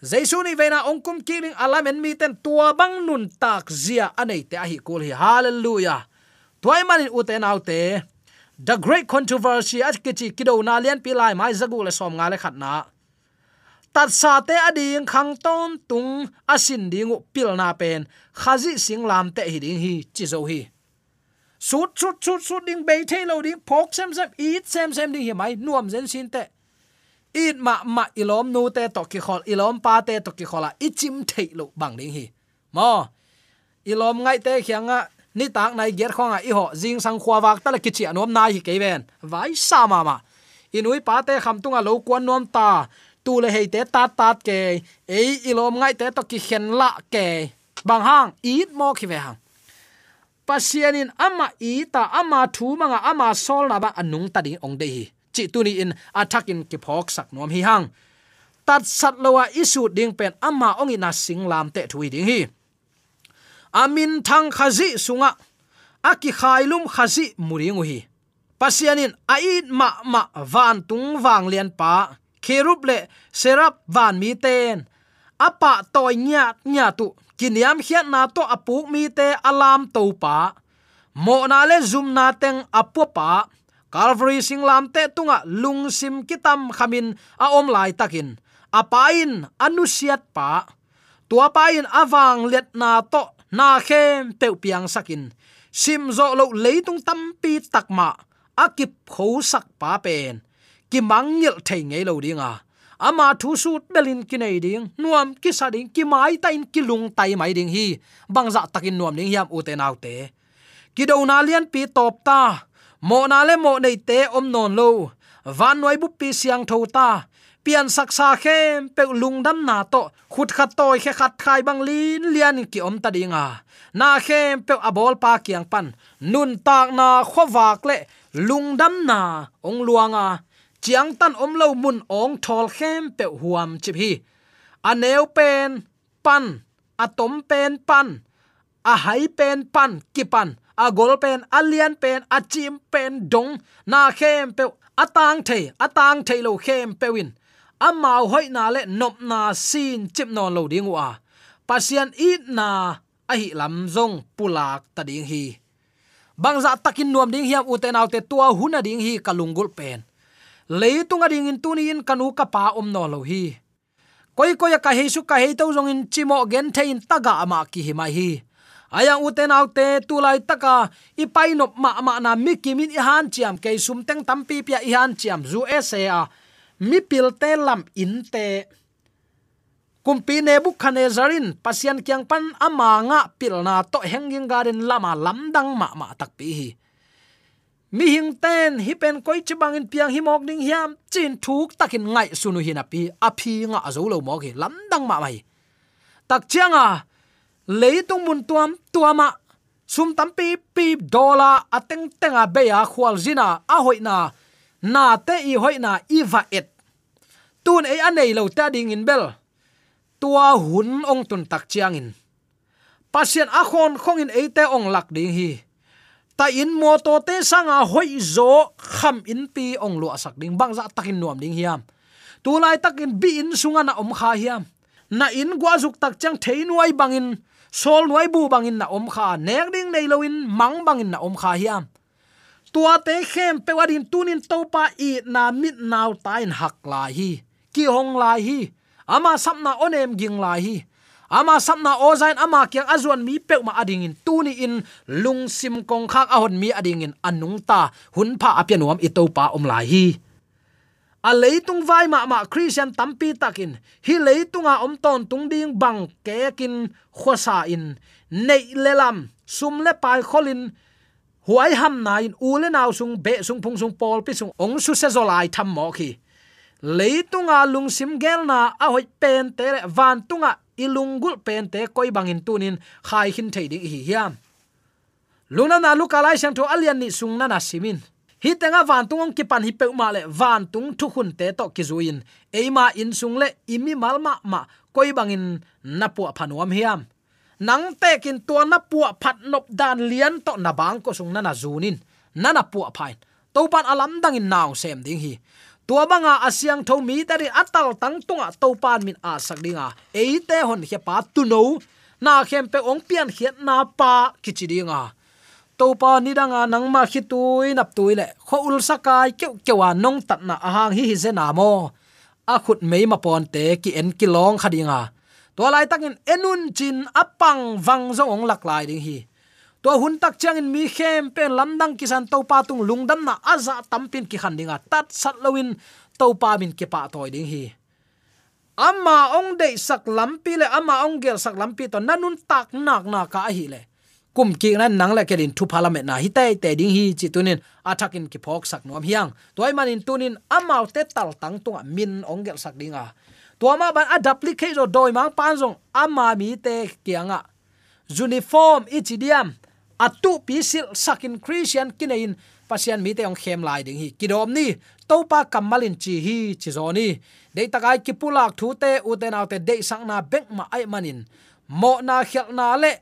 jaisu 0.00 0.40
ni 0.42 0.54
vena 0.54 0.88
ongkum 0.88 1.20
kiling 1.20 1.56
alamen 1.60 2.00
mi 2.00 2.16
ten 2.16 2.32
tua 2.44 2.72
bang 2.72 3.04
nun 3.06 3.28
tak 3.28 3.68
zia 3.68 4.12
anei 4.16 4.42
te 4.48 4.56
hi 4.56 4.76
kul 4.78 5.02
hi 5.04 5.12
hallelujah. 5.12 6.08
Toy 6.60 6.82
manin 6.88 7.12
uten 7.12 7.44
autte 7.44 8.02
the 8.58 8.76
great 8.78 9.06
controversy 9.06 9.82
at 9.82 10.02
kichi 10.02 10.32
kido 10.32 10.62
na 10.64 10.80
lian 10.80 11.00
pilai 11.00 11.36
mai 11.36 11.52
zagu 11.52 11.84
le 11.84 11.90
som 11.90 12.14
nga 12.16 12.30
le 12.30 12.36
khatna 12.36 12.86
tat 13.92 14.10
sa 14.10 14.40
te 14.40 14.54
ading 14.68 15.06
khang 15.06 15.36
ton 15.36 15.78
tung 15.88 16.28
asin 16.48 16.88
ding 16.90 17.12
pil 17.32 17.56
na 17.56 17.72
pen 17.72 18.06
khazi 18.32 18.78
sing 18.78 19.04
lam 19.04 19.30
te 19.30 19.42
hi 19.52 19.58
ding 19.58 19.78
hi 19.84 19.94
chi 20.14 20.24
zo 20.24 20.40
hi 20.48 20.60
sut 21.58 21.90
sut 22.00 22.16
sut 22.24 22.40
sut 22.42 22.62
ding 22.66 22.84
be 22.88 23.04
the 23.04 23.24
lo 23.26 23.42
ding 23.42 23.60
phok 23.68 23.92
sem 23.92 24.12
sem 24.12 24.30
eat 24.38 24.64
sem 24.66 24.92
sem 24.92 25.12
ding 25.12 25.24
hi 25.28 25.32
mai 25.32 25.54
nuam 25.54 25.90
zen 25.90 26.08
sin 26.08 26.30
te 26.30 26.42
eat 27.34 27.56
ma 27.56 27.74
ma 27.84 28.04
ilom 28.16 28.52
nu 28.54 28.70
te 28.70 28.88
to 28.88 29.04
ki 29.04 29.20
khol 29.26 29.42
ilom 29.52 29.80
pa 29.84 30.00
te 30.00 30.20
to 30.20 30.32
ki 30.38 30.44
khola 30.50 30.70
ichim 30.86 31.24
thei 31.30 31.48
lo 31.58 31.72
bang 31.76 31.96
ding 31.96 32.12
hi 32.16 32.24
mo 32.72 33.08
ilom 33.84 34.24
ngai 34.24 34.38
te 34.46 34.52
khianga 34.66 34.98
ni 35.38 35.46
tak 35.56 35.70
nai 35.78 35.90
ger 35.98 36.12
khonga 36.16 36.38
i 36.48 36.50
ho 36.56 36.64
jing 36.80 37.00
sang 37.04 37.18
khwa 37.22 37.36
wak 37.44 37.58
ta 37.64 37.68
la 37.74 37.78
kichi 37.84 38.04
anom 38.10 38.30
nai 38.36 38.50
hi 38.56 38.60
keven 38.66 39.00
vai 39.32 39.52
sa 39.68 39.80
ma 39.92 40.00
ma. 40.08 40.16
Inui 40.76 41.00
pa 41.06 41.22
te 41.26 41.34
kham 41.44 41.56
tunga 41.62 41.80
lo 41.86 41.92
kwan 42.06 42.22
nom 42.28 42.44
ta. 42.56 42.70
Tu 43.24 43.32
le 43.42 43.48
hei 43.56 43.66
te 43.74 43.80
tat 43.94 44.10
tat 44.20 44.36
ke 44.46 44.58
ei 45.18 45.30
ilom 45.50 45.74
ngai 45.80 45.94
te 46.00 46.06
to 46.16 46.22
ki 46.30 46.38
khen 46.46 46.64
la 46.80 46.90
ke 47.12 47.26
bang 47.88 48.02
hang, 48.08 48.28
eat 48.42 48.70
mo 48.78 48.88
ki 48.98 49.06
ve 49.06 49.18
hang. 49.24 49.38
Pasianin 50.46 51.10
ama 51.18 51.46
i 51.60 51.84
ta, 51.94 52.02
ama 52.20 52.46
thu 52.54 52.76
manga, 52.78 52.98
ama 53.10 53.34
sol 53.34 53.64
na 53.70 53.78
ba 53.82 53.90
anung 54.00 54.28
ta 54.34 54.40
ding 54.46 54.58
ong 54.62 54.76
de 54.80 54.86
hi. 54.94 55.04
Chi 55.34 55.42
tu 55.52 55.62
ni 55.66 55.72
in 55.82 55.90
attack 56.14 56.48
in 56.52 56.60
ki 56.70 56.78
phok 56.84 57.10
sak 57.16 57.28
nom 57.34 57.50
hi 57.50 57.60
hang. 57.68 57.86
Tat 58.66 58.82
sat 58.86 59.14
lowa 59.24 59.44
isu 59.62 59.82
ding 59.96 60.12
pen 60.18 60.32
ama 60.48 60.74
ong 60.80 60.90
ina 60.94 61.10
sing 61.12 61.42
lam 61.50 61.70
te 61.74 61.82
thui 61.90 62.10
ding 62.14 62.26
hi 62.30 62.40
amin 63.82 64.24
thang 64.24 64.48
khazi 64.48 64.96
sunga. 64.96 65.36
Aki 66.00 66.30
khailum 66.40 66.84
khazi 66.88 67.36
muringu 67.36 67.84
hi 67.84 67.98
pasianin 68.56 69.12
ait 69.28 69.68
ma 69.68 70.00
ma 70.04 70.32
van 70.32 70.80
tung 70.84 71.20
wang 71.20 71.46
lian 71.52 71.70
pa. 71.70 72.16
Kherup 72.40 72.84
le 72.88 73.08
serap 73.32 73.84
van 73.88 74.16
mi 74.18 74.32
ten. 74.34 74.88
Apa 75.36 75.84
toy 75.92 76.16
nya 76.16 76.56
nya 76.64 76.92
tu 76.96 77.12
kiniam 77.36 77.78
hiat 77.82 78.08
na 78.08 78.24
to 78.30 78.40
apuk 78.40 78.88
mi 78.88 79.08
te 79.12 79.36
alam 79.44 79.88
to 79.92 80.12
pa. 80.16 80.56
Mo 81.16 81.44
na 81.48 81.64
le 81.68 81.80
zum 81.84 82.12
na 82.16 82.32
teng 82.32 82.64
apu 82.72 83.04
pa. 83.12 83.48
Calvary 83.92 84.40
singlam 84.44 84.88
te 84.92 85.08
tunga 85.12 85.44
lungsim 85.44 86.24
kitam 86.28 86.72
khamin 86.72 87.16
a 87.40 87.46
om 87.56 87.68
lai 87.68 87.92
takin. 87.92 88.36
Apain 88.72 89.48
anusiat 89.60 90.22
pa. 90.32 90.64
Tua 91.26 91.50
pain 91.50 91.82
awang 91.90 92.46
let 92.46 92.70
na 92.70 93.02
to 93.02 93.35
na 93.52 93.78
khem 93.80 94.32
pe 94.34 94.50
piang 94.62 94.88
sakin. 94.88 95.32
Sim 95.70 96.12
zo 96.12 96.34
lo 96.34 96.50
leitung 96.56 97.02
tampi 97.04 97.60
takma 97.60 98.16
akip 98.56 98.92
kho 99.04 99.42
sak 99.42 99.66
pa 99.80 99.98
pen. 99.98 100.42
Ki 100.90 101.00
mangil 101.02 101.58
thei 101.66 101.82
ngei 101.84 102.04
lo 102.06 102.16
dinga 102.20 102.66
ama 102.98 103.34
thu 103.40 103.56
su 103.56 103.78
belin 103.92 104.24
ki 104.24 104.36
nei 104.38 104.58
ding, 104.60 104.88
nuam 104.98 105.34
ki 105.34 105.52
sa 105.52 105.70
ding, 105.70 105.88
ki 105.88 106.04
mai 106.04 106.36
ta 106.40 106.48
in 106.48 106.64
ki 106.64 106.80
lung 106.80 107.12
tai 107.12 107.36
mai 107.36 107.52
ding 107.52 107.68
hi. 107.68 108.00
Bangza 108.28 108.64
takin 108.72 108.96
nuam 108.96 109.16
ding 109.16 109.28
hiam 109.28 109.48
u 109.50 109.62
te 109.62 109.76
nau 109.76 109.94
te. 109.94 110.32
Ki 110.94 111.04
do 111.04 111.24
na 111.24 111.42
lian 111.42 111.66
pi 111.72 111.86
top 111.86 112.24
ta. 112.24 112.66
Mo 113.00 113.26
na 113.28 113.44
le 113.44 113.56
mo 113.56 113.78
nei 113.78 113.96
te 113.96 114.26
om 114.32 114.50
non 114.50 114.74
lo. 114.74 115.12
Van 115.44 115.78
noi 115.80 115.96
bu 116.00 116.08
pi 116.18 116.32
siang 116.32 116.64
tho 116.64 116.86
ta. 116.86 117.28
Pian 117.66 117.90
sak 117.90 118.10
sa 118.18 118.28
khem 118.42 118.86
pe 118.96 119.02
lung 119.20 119.38
dam 119.46 119.58
na 119.68 119.82
to 119.92 120.02
khut 120.32 120.50
khat 120.56 120.70
toy 120.78 120.96
khe 121.04 121.12
khat 121.18 121.32
khai 121.42 121.60
bang 121.66 121.80
lin 121.88 122.22
lian 122.34 122.56
ki 122.72 122.78
om 122.88 122.96
ta 123.02 123.10
dinga 123.16 123.46
na 123.98 124.10
khem 124.26 124.54
pe 124.66 124.74
abol 124.88 125.14
pa 125.22 125.32
kiang 125.44 125.66
pan 125.72 125.86
nun 126.32 126.50
tak 126.66 126.88
na 126.98 127.08
khowak 127.30 127.80
le 127.88 127.96
lung 128.48 128.68
dam 128.80 128.94
na 129.08 129.20
ong 129.68 129.80
luanga 129.86 130.26
chiang 130.82 131.10
tan 131.18 131.32
om 131.44 131.52
lo 131.60 131.68
mun 131.82 131.98
ong 132.20 132.34
thol 132.44 132.66
khem 132.76 133.02
pe 133.16 133.24
huam 133.40 133.70
chip 133.82 133.96
hi 134.02 134.12
aneu 134.90 135.22
pen 135.36 135.68
pan 136.24 136.44
atom 137.04 137.34
pen 137.50 137.72
pan 137.88 138.08
a 138.92 138.94
hai 139.04 139.22
pen 139.38 139.58
pan 139.74 139.90
ki 140.14 140.24
pan 140.32 140.48
a 140.84 140.86
gol 140.98 141.12
pen 141.22 141.38
alian 141.58 141.94
pen 142.02 142.20
a 142.36 142.38
chim 142.52 142.74
pen 142.92 143.12
dong 143.32 143.50
na 143.90 144.00
khem 144.18 144.44
pe 144.56 144.64
atang 145.02 145.38
the 145.48 145.58
atang 145.84 146.18
the 146.26 146.36
lo 146.46 146.52
khem 146.66 146.88
pe 147.00 147.08
win 147.14 147.30
amau 147.80 148.28
hoi 148.28 148.48
na 148.48 148.70
le 148.70 148.86
nop 148.88 149.20
na 149.20 149.52
sin 149.52 150.08
chip 150.14 150.28
non 150.28 150.52
lo 150.54 150.68
ding 150.68 150.88
wa. 150.88 151.16
Pasian 151.66 152.14
it 152.16 152.48
na 152.48 152.96
a 153.28 153.34
hi 153.36 153.50
lam 153.54 153.88
zong 153.88 154.24
pulak 154.36 154.84
ta 154.94 155.02
ding 155.02 155.26
hi. 155.26 155.58
Bangza 156.38 156.76
takin 156.76 157.12
nuam 157.12 157.30
ding 157.30 157.44
hiam 157.44 157.64
uten 157.66 157.96
autte 157.96 158.20
tua 158.20 158.52
huna 158.52 158.82
ding 158.82 159.00
hi 159.00 159.18
kalungul 159.18 159.68
pen. 159.72 160.04
Leitung 160.68 161.24
a 161.24 161.28
ding 161.28 161.48
in 161.48 161.58
tunin 161.60 162.04
kanu 162.04 162.32
ka 162.32 162.44
pa 162.44 162.72
om 162.76 162.92
no 162.92 163.06
lo 163.06 163.22
hi. 163.22 163.56
Koi 164.36 164.54
koi 164.54 164.76
ka 164.78 164.92
he 164.92 165.08
su 165.08 165.22
ka 165.22 165.36
he 165.36 165.54
to 165.54 165.72
zong 165.72 165.88
in 165.88 166.06
chimo 166.12 166.44
gen 166.50 166.72
thein 166.72 167.00
taga 167.00 167.40
ama 167.42 167.64
ki 167.64 167.80
hi 167.82 167.92
mai 167.92 168.12
hi. 168.12 168.30
Ayang 168.92 169.24
uten 169.26 169.50
autte 169.50 170.06
tu 170.06 170.20
lai 170.20 170.38
taka 170.38 170.88
i 171.18 171.26
pai 171.26 171.58
nop 171.58 171.74
ma 171.76 172.00
ma 172.00 172.20
na 172.20 172.36
mi 172.36 172.54
kimin 172.56 172.94
i 172.94 173.00
han 173.02 173.26
chiam 173.32 173.58
ke 173.58 173.74
sum 173.78 174.04
teng 174.06 174.22
tampi 174.22 174.62
pia 174.62 174.78
i 174.84 174.92
han 174.92 175.16
chiam 175.16 175.42
zu 175.42 175.66
ese 175.66 176.06
a 176.06 176.28
mi 176.80 177.00
pil 177.00 177.32
te 177.40 177.56
lam 177.56 177.84
in 177.94 178.24
te. 178.26 178.66
Kumpi 180.04 180.38
nebu 180.38 180.78
khane 180.78 181.10
zarin 181.10 181.58
pasian 181.58 181.98
kyang 181.98 182.24
pan 182.30 182.54
ama 182.62 183.02
nga 183.08 183.20
pilna 183.38 183.82
to 183.82 183.98
hanging 184.06 184.46
garden 184.46 184.86
lama 184.86 185.18
lamdang 185.18 185.74
ma 185.74 185.88
ma 185.98 186.14
tak 186.14 186.36
pi 186.38 186.48
hi. 186.58 186.70
Mi 187.96 188.06
hing 188.14 188.34
ten, 188.42 188.82
hi 188.82 188.94
pen 188.98 189.22
koi 189.22 189.40
chibang 189.46 189.74
in 189.78 189.86
piang 189.86 190.10
hi 190.10 190.20
mok 190.20 190.42
ding 190.42 190.60
hiam, 190.60 190.98
chin 191.10 191.38
thuk 191.38 191.78
takin 191.78 192.02
ngai 192.02 192.34
sunu 192.34 192.58
hin 192.58 192.78
api 192.82 193.08
api 193.18 193.70
nga 193.70 193.80
azo 193.86 194.06
lo 194.10 194.18
mok 194.20 194.42
hi 194.42 194.52
lamdang 194.54 195.04
ma 195.06 195.22
mai 195.22 195.38
tak 196.26 196.50
chianga 196.50 197.06
leitung 197.66 198.26
mun 198.26 198.42
tuam 198.42 198.74
tuama 198.92 199.30
sum 199.86 200.14
tam 200.18 200.34
pi 200.34 200.86
dola 200.98 201.62
ateng 201.70 202.10
tenga 202.20 202.46
beya 202.46 202.82
khwal 202.84 203.14
zina, 203.18 203.62
a 203.66 203.76
hoina 203.82 204.34
na 204.82 205.16
te 205.16 205.40
i 205.44 205.56
hoina 205.56 206.00
i 206.08 206.22
va 206.22 206.46
et. 206.50 206.68
Tun 207.64 207.86
ei 207.86 207.98
anei 208.00 208.30
lo 208.36 208.48
ta 208.48 208.70
ding 208.70 208.92
in 208.94 209.04
bel. 209.04 209.32
Tua 210.20 210.56
hun 210.56 211.02
ong 211.04 211.26
tun 211.28 211.44
tak 211.44 211.68
chiang 211.68 211.96
in. 211.98 212.08
Pasien 213.12 213.48
a 213.48 213.64
khon 213.64 213.96
khong 213.98 214.28
in 214.28 214.30
eite 214.30 214.64
ong 214.68 214.88
lak 214.92 215.08
ding 215.10 215.32
hi. 215.32 215.50
Ta 216.36 216.52
in 216.52 216.70
mo 216.72 217.00
to 217.00 217.16
te 217.24 217.40
sanga 217.42 217.80
hoi 217.88 218.20
zo 218.20 218.76
kham 218.76 219.24
in 219.26 219.48
pi 219.48 219.74
ong 219.80 219.96
lu 219.96 220.12
asak 220.12 220.36
ding. 220.36 220.54
Bang 220.54 220.76
za 220.76 220.86
takin 220.92 221.18
nuam 221.18 221.40
ding 221.40 221.56
hiam. 221.56 221.82
Tu 222.44 222.52
lai 222.60 222.76
takin 222.78 223.16
bi 223.18 223.40
in 223.40 223.56
sunga 223.56 223.82
na 223.82 223.96
om 223.96 224.12
kha 224.12 224.36
hiam. 224.36 224.62
Na 225.10 225.32
in 225.32 225.58
gwa 225.58 225.80
zuk 225.80 225.96
tak 225.98 226.20
chang 226.20 226.36
thei 226.36 226.62
nuai 226.68 226.92
bangin 226.92 227.40
sol 227.72 228.06
nuai 228.06 228.28
bu 228.28 228.46
bangin 228.52 228.78
na 228.78 228.86
om 228.86 229.08
kha. 229.08 229.36
Nek 229.40 229.72
ding 229.72 229.90
nei 229.90 230.06
loin 230.06 230.46
mang 230.46 230.84
bangin 230.86 231.10
na 231.10 231.18
om 231.18 231.34
kha 231.34 231.56
hiam 231.56 231.88
tua 232.72 232.98
te 233.02 233.22
khem 233.24 233.60
pe 233.62 233.72
wadin 233.72 234.04
tunin 234.06 234.40
topa 234.42 234.90
i 234.98 235.20
na 235.24 235.50
mit 235.50 235.76
naw 235.78 236.14
tain 236.18 236.50
hak 236.50 236.76
la 236.84 237.06
hi. 237.10 237.42
Ki 237.74 237.84
hong 237.86 238.16
lai 238.16 238.40
hi. 238.42 238.60
Ama 239.06 239.38
sapna 239.38 239.78
onem 239.78 240.16
ging 240.18 240.38
lai 240.40 240.60
hi. 240.60 240.76
Ama 241.26 241.58
sapna 241.58 241.98
ozain 241.98 242.38
ama 242.38 242.70
kyang 242.70 242.86
azuan 242.86 243.26
mi 243.26 243.42
pe 243.42 243.58
ma 243.62 243.74
ading 243.82 244.06
in 244.06 244.14
tuni 244.26 244.54
in 244.62 244.86
lung 245.10 245.50
sim 245.50 245.82
kong 245.82 246.06
khak 246.06 246.30
ahon 246.30 246.54
mi 246.54 246.70
ading 246.70 247.02
in 247.02 247.14
anung 247.26 247.58
ta 247.58 247.90
hun 248.14 248.38
pha 248.38 248.62
apianuam 248.62 248.98
i 249.02 249.08
topa 249.10 249.50
om 249.56 249.66
lai 249.66 249.86
hi. 249.86 250.06
A 251.26 251.34
leitung 251.34 251.82
vai 251.82 252.06
ma 252.06 252.22
ma 252.30 252.46
christian 252.46 252.94
tampi 252.94 253.34
takin. 253.34 253.74
Hi 254.06 254.14
leitunga 254.22 254.86
om 254.86 254.94
ton 254.94 255.26
tung 255.26 255.50
ding 255.50 255.74
bang 255.74 256.06
kekin 256.22 256.94
khosa 257.10 257.66
in. 257.66 257.98
Nei 258.30 258.74
lelam, 258.74 259.30
sum 259.46 259.82
le 259.82 259.92
pai 259.94 260.22
kholin 260.22 260.70
huai 261.46 261.74
ham 261.74 262.02
na 262.02 262.18
in 262.26 262.34
u 262.40 262.58
le 262.58 262.68
naw 262.70 262.90
sung, 262.92 263.16
be 263.16 263.42
sung, 263.42 263.60
phung 263.62 263.78
sung 263.78 263.94
pol 264.00 264.22
pi 264.22 264.32
sung, 264.34 264.52
ong 264.58 264.78
su 264.78 264.94
se 264.94 265.08
zolai 265.08 265.48
tham 265.48 265.68
mo 265.68 265.90
khi. 265.92 266.18
Leitunga 266.82 267.64
lungsim 267.66 268.18
gelna 268.18 268.74
a 268.78 268.86
hoi 268.92 269.06
pen 269.20 269.52
te 269.56 269.70
re, 269.74 269.80
van 269.86 270.22
tunga 270.28 270.58
ilungul 270.76 271.38
pen 271.46 271.68
te 271.68 271.86
koi 271.86 272.10
bangin 272.10 272.42
tunin, 272.46 272.76
khai 273.02 273.30
hin 273.30 273.50
thei 273.50 273.68
ding 273.68 273.86
hi 273.92 274.02
hiam. 274.08 274.36
Luna 275.50 275.78
na 275.78 275.94
luka 275.94 276.20
lai 276.22 276.36
sang 276.36 276.54
tho 276.54 276.66
alian 276.66 276.98
ni 276.98 277.10
sung 277.10 277.38
na 277.38 277.46
na 277.46 277.58
simin. 277.58 278.02
Hi 278.44 278.54
tenga 278.60 278.84
van 278.84 279.06
tungong 279.08 279.32
ki 279.32 279.44
pan 279.44 279.62
hi 279.62 279.72
pe 279.72 279.86
ma 279.94 280.10
le, 280.10 280.26
van 280.28 280.66
tung 280.66 280.92
thu 280.98 281.08
hun 281.14 281.32
te 281.32 281.52
to 281.52 281.70
ki 281.70 281.82
zuin. 281.82 282.18
Eima 282.52 282.90
in 282.94 283.12
sung 283.12 283.38
le, 283.38 283.48
imi 283.66 283.94
malma 283.94 284.40
ma 284.44 284.66
koi 284.92 285.12
bangin 285.12 285.62
na 285.82 286.08
pu 286.08 286.26
phanuam 286.36 286.70
hiam 286.74 287.06
nang 287.58 287.96
te 287.96 288.18
kin 288.20 288.40
to 288.44 288.60
na 288.64 288.78
pu 288.78 289.00
phat 289.20 289.36
nop 289.48 289.64
dan 289.68 289.98
lian 290.10 290.40
to 290.44 290.56
na 290.60 290.72
bang 290.72 291.00
ko 291.00 291.12
sung 291.12 291.32
na 291.32 291.40
na 291.40 291.52
zunin. 291.56 291.96
Na 292.36 292.52
na 292.52 292.62
pu 292.62 292.84
phain. 292.92 293.16
To 293.54 293.68
pan 293.72 293.88
alam 293.88 294.20
dangin 294.20 294.48
naw 294.48 294.76
sem 294.76 295.00
ding 295.00 295.20
hi. 295.20 295.40
Tua 295.86 296.04
banga 296.04 296.42
asyang 296.44 296.84
tho 296.84 297.00
mi 297.00 297.24
tari 297.24 297.48
atal 297.48 297.94
tang 297.94 298.20
tunga 298.20 298.50
to 298.60 298.74
pan 298.74 299.00
min 299.06 299.16
a 299.22 299.40
sak 299.40 299.62
dinga. 299.64 299.94
Eite 300.12 300.58
hon 300.68 300.82
he 300.82 300.98
pa 300.98 301.22
tu 301.34 301.44
no 301.44 301.78
na 302.20 302.44
khem 302.44 302.68
pe 302.68 302.78
ong 302.82 303.00
pian 303.08 303.28
khiat 303.30 303.56
na 303.62 303.84
pa 303.84 304.34
kichidinga 304.42 305.12
to 305.78 305.94
pa 306.00 306.20
ni 306.20 306.32
danga 306.32 306.64
nang 306.68 306.88
ma 306.92 307.04
khi 307.06 307.20
tui 307.20 307.72
nap 307.72 307.94
tui 307.96 308.12
le. 308.18 308.26
Kho 308.48 308.56
ul 308.68 308.82
sakai 308.82 309.32
keu 309.32 309.56
kewa 309.64 309.94
nong 309.94 310.20
tat 310.28 310.40
na 310.42 310.54
ahang 310.60 310.92
hi 310.96 311.02
hi 311.08 311.16
ze 311.16 311.30
na 311.32 311.52
mo. 311.56 311.92
A 312.46 312.58
khut 312.64 312.82
mei 312.82 313.06
ma 313.06 313.16
pon 313.16 313.44
te 313.54 313.64
ki 313.82 313.90
en 314.00 314.12
ki 314.18 314.26
long 314.26 314.56
khadinga 314.58 315.15
to 315.56 315.64
lai 315.66 315.88
takin 315.88 316.14
enun 316.28 316.70
chin 316.76 317.08
apang 317.16 317.80
wang 317.80 318.12
zo 318.12 318.28
ong 318.28 318.44
lak 318.44 318.62
lai 318.68 318.84
ding 318.84 319.00
hi. 319.00 319.24
To 319.86 319.94
hun 320.02 320.18
tak 320.18 320.36
chang 320.36 320.58
in 320.58 320.68
mi 320.74 320.90
khem 320.90 321.30
pen 321.30 321.54
lamdang 321.54 321.94
kisan 321.94 322.26
to 322.26 322.42
pa 322.42 322.66
tung 322.66 322.82
lungdam 322.82 323.22
na 323.22 323.38
aza 323.40 323.80
tampin 323.86 324.26
ki 324.26 324.36
khan 324.36 324.58
dinga. 324.58 324.82
Tat 324.90 325.14
sat 325.14 325.38
lowin 325.40 325.78
to 326.18 326.34
pa 326.34 326.58
min 326.58 326.74
ki 326.74 326.86
pa 326.90 327.06
toy 327.06 327.30
ding 327.30 327.46
hi. 327.46 327.70
Amma 328.76 329.38
ong 329.40 329.56
de 329.56 329.72
sak 329.80 330.04
lampi 330.04 330.60
le 330.60 330.66
amma 330.68 331.06
ong 331.08 331.16
gel 331.22 331.38
sak 331.40 331.56
lampi 331.56 331.88
to 331.88 331.96
nanun 331.96 332.36
tak 332.50 332.74
nak 332.76 333.08
na 333.08 333.24
ka 333.24 333.48
hi 333.48 333.72
le. 333.72 333.88
Kum 334.36 334.52
ki 334.52 334.76
nan 334.76 335.00
nang 335.00 335.16
le 335.16 335.24
kedin 335.24 335.54
thu 335.56 335.64
parliament 335.64 336.04
na 336.04 336.20
hi 336.20 336.28
te 336.28 336.44
te 336.60 336.76
ding 336.76 336.92
hi 336.92 337.16
chi 337.16 337.32
tunin 337.32 337.56
athakin 337.86 338.28
ki 338.28 338.42
phok 338.42 338.68
sak 338.68 338.84
nom 338.84 339.00
hiang. 339.00 339.32
Toy 339.56 339.72
manin 339.72 340.04
tunin 340.04 340.36
amau 340.52 340.84
te 340.90 341.06
tal 341.08 341.32
tang 341.40 341.56
tunga 341.62 341.80
min 341.86 342.20
ong 342.26 342.44
gel 342.44 342.58
sak 342.58 342.74
dinga 342.76 343.14
tua 343.58 343.76
ma 343.76 343.92
ban 343.92 344.06
adaplicate 344.16 344.74
zo 344.74 344.86
doi 344.86 345.12
mang 345.12 345.30
pan 345.30 345.56
jong 345.56 345.76
ama 345.92 346.34
mi 346.36 346.56
te 346.56 346.90
kianga 347.04 347.44
uniform 348.10 348.86
ichidiam 348.90 349.54
atu 349.98 350.44
pisil 350.44 350.92
sakin 350.92 351.40
christian 351.40 351.90
kinein, 351.92 352.36
pasian 352.68 353.00
mi 353.00 353.16
te 353.16 353.24
ong 353.24 353.36
khem 353.36 353.64
lai 353.64 353.82
ding 353.82 353.98
hi. 353.98 354.12
Kidom 354.12 354.52
ni 354.52 354.76
topa 355.08 355.44
kamalin 355.48 355.96
chi 355.96 356.20
hi 356.20 356.38
chi 356.54 356.70
zoni 356.70 357.16
de 357.54 357.62
takai 357.68 358.04
ki 358.04 358.12
pulak 358.12 358.56
thu 358.56 358.74
te, 358.76 359.00
u 359.04 359.16
te 359.16 359.26
naw 359.32 359.46
te 359.48 359.58
de 359.58 359.80
sang 359.82 360.04
na 360.06 360.20
bek 360.20 360.46
ma 360.52 360.68
ai 360.70 360.84
manin. 360.86 361.24
Mo 361.68 361.98
na 362.04 362.22
khel 362.22 362.52
na 362.54 362.76
le, 362.76 362.92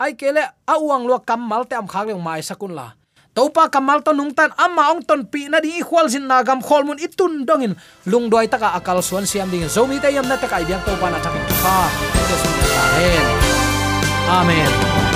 ai 0.00 0.14
kele 0.16 0.42
awang 0.64 1.04
lo 1.04 1.18
kamal 1.20 1.66
te 1.68 1.74
am 1.76 1.86
khak 1.90 2.08
mai 2.16 2.40
sakun 2.40 2.72
la 2.78 2.94
topa 3.34 3.68
kamal 3.68 4.00
to 4.00 4.14
nung 4.14 4.30
tan 4.30 4.54
amma 4.56 4.94
ong 4.94 5.02
ton 5.02 5.26
pi 5.26 5.50
na 5.50 5.58
di 5.60 5.82
khwal 5.82 6.06
jin 6.08 6.26
na 6.30 6.42
gam 6.46 6.62
khol 6.62 6.86
mun 6.86 6.98
itun 6.98 7.44
dongin. 7.44 7.74
Lung 8.06 8.30
doi 8.30 8.46
taka 8.46 8.72
akal 8.78 9.02
suan 9.02 9.26
siam 9.26 9.50
ding 9.50 9.66
zomi 9.68 10.00
te 10.00 10.08
yam 10.14 10.26
na 10.30 10.38
taka 10.38 10.62
ibiang 10.62 10.82
topa 10.86 11.10
na 11.10 11.18
takin. 11.18 11.42
Kha 11.62 11.76
amen. 14.40 15.13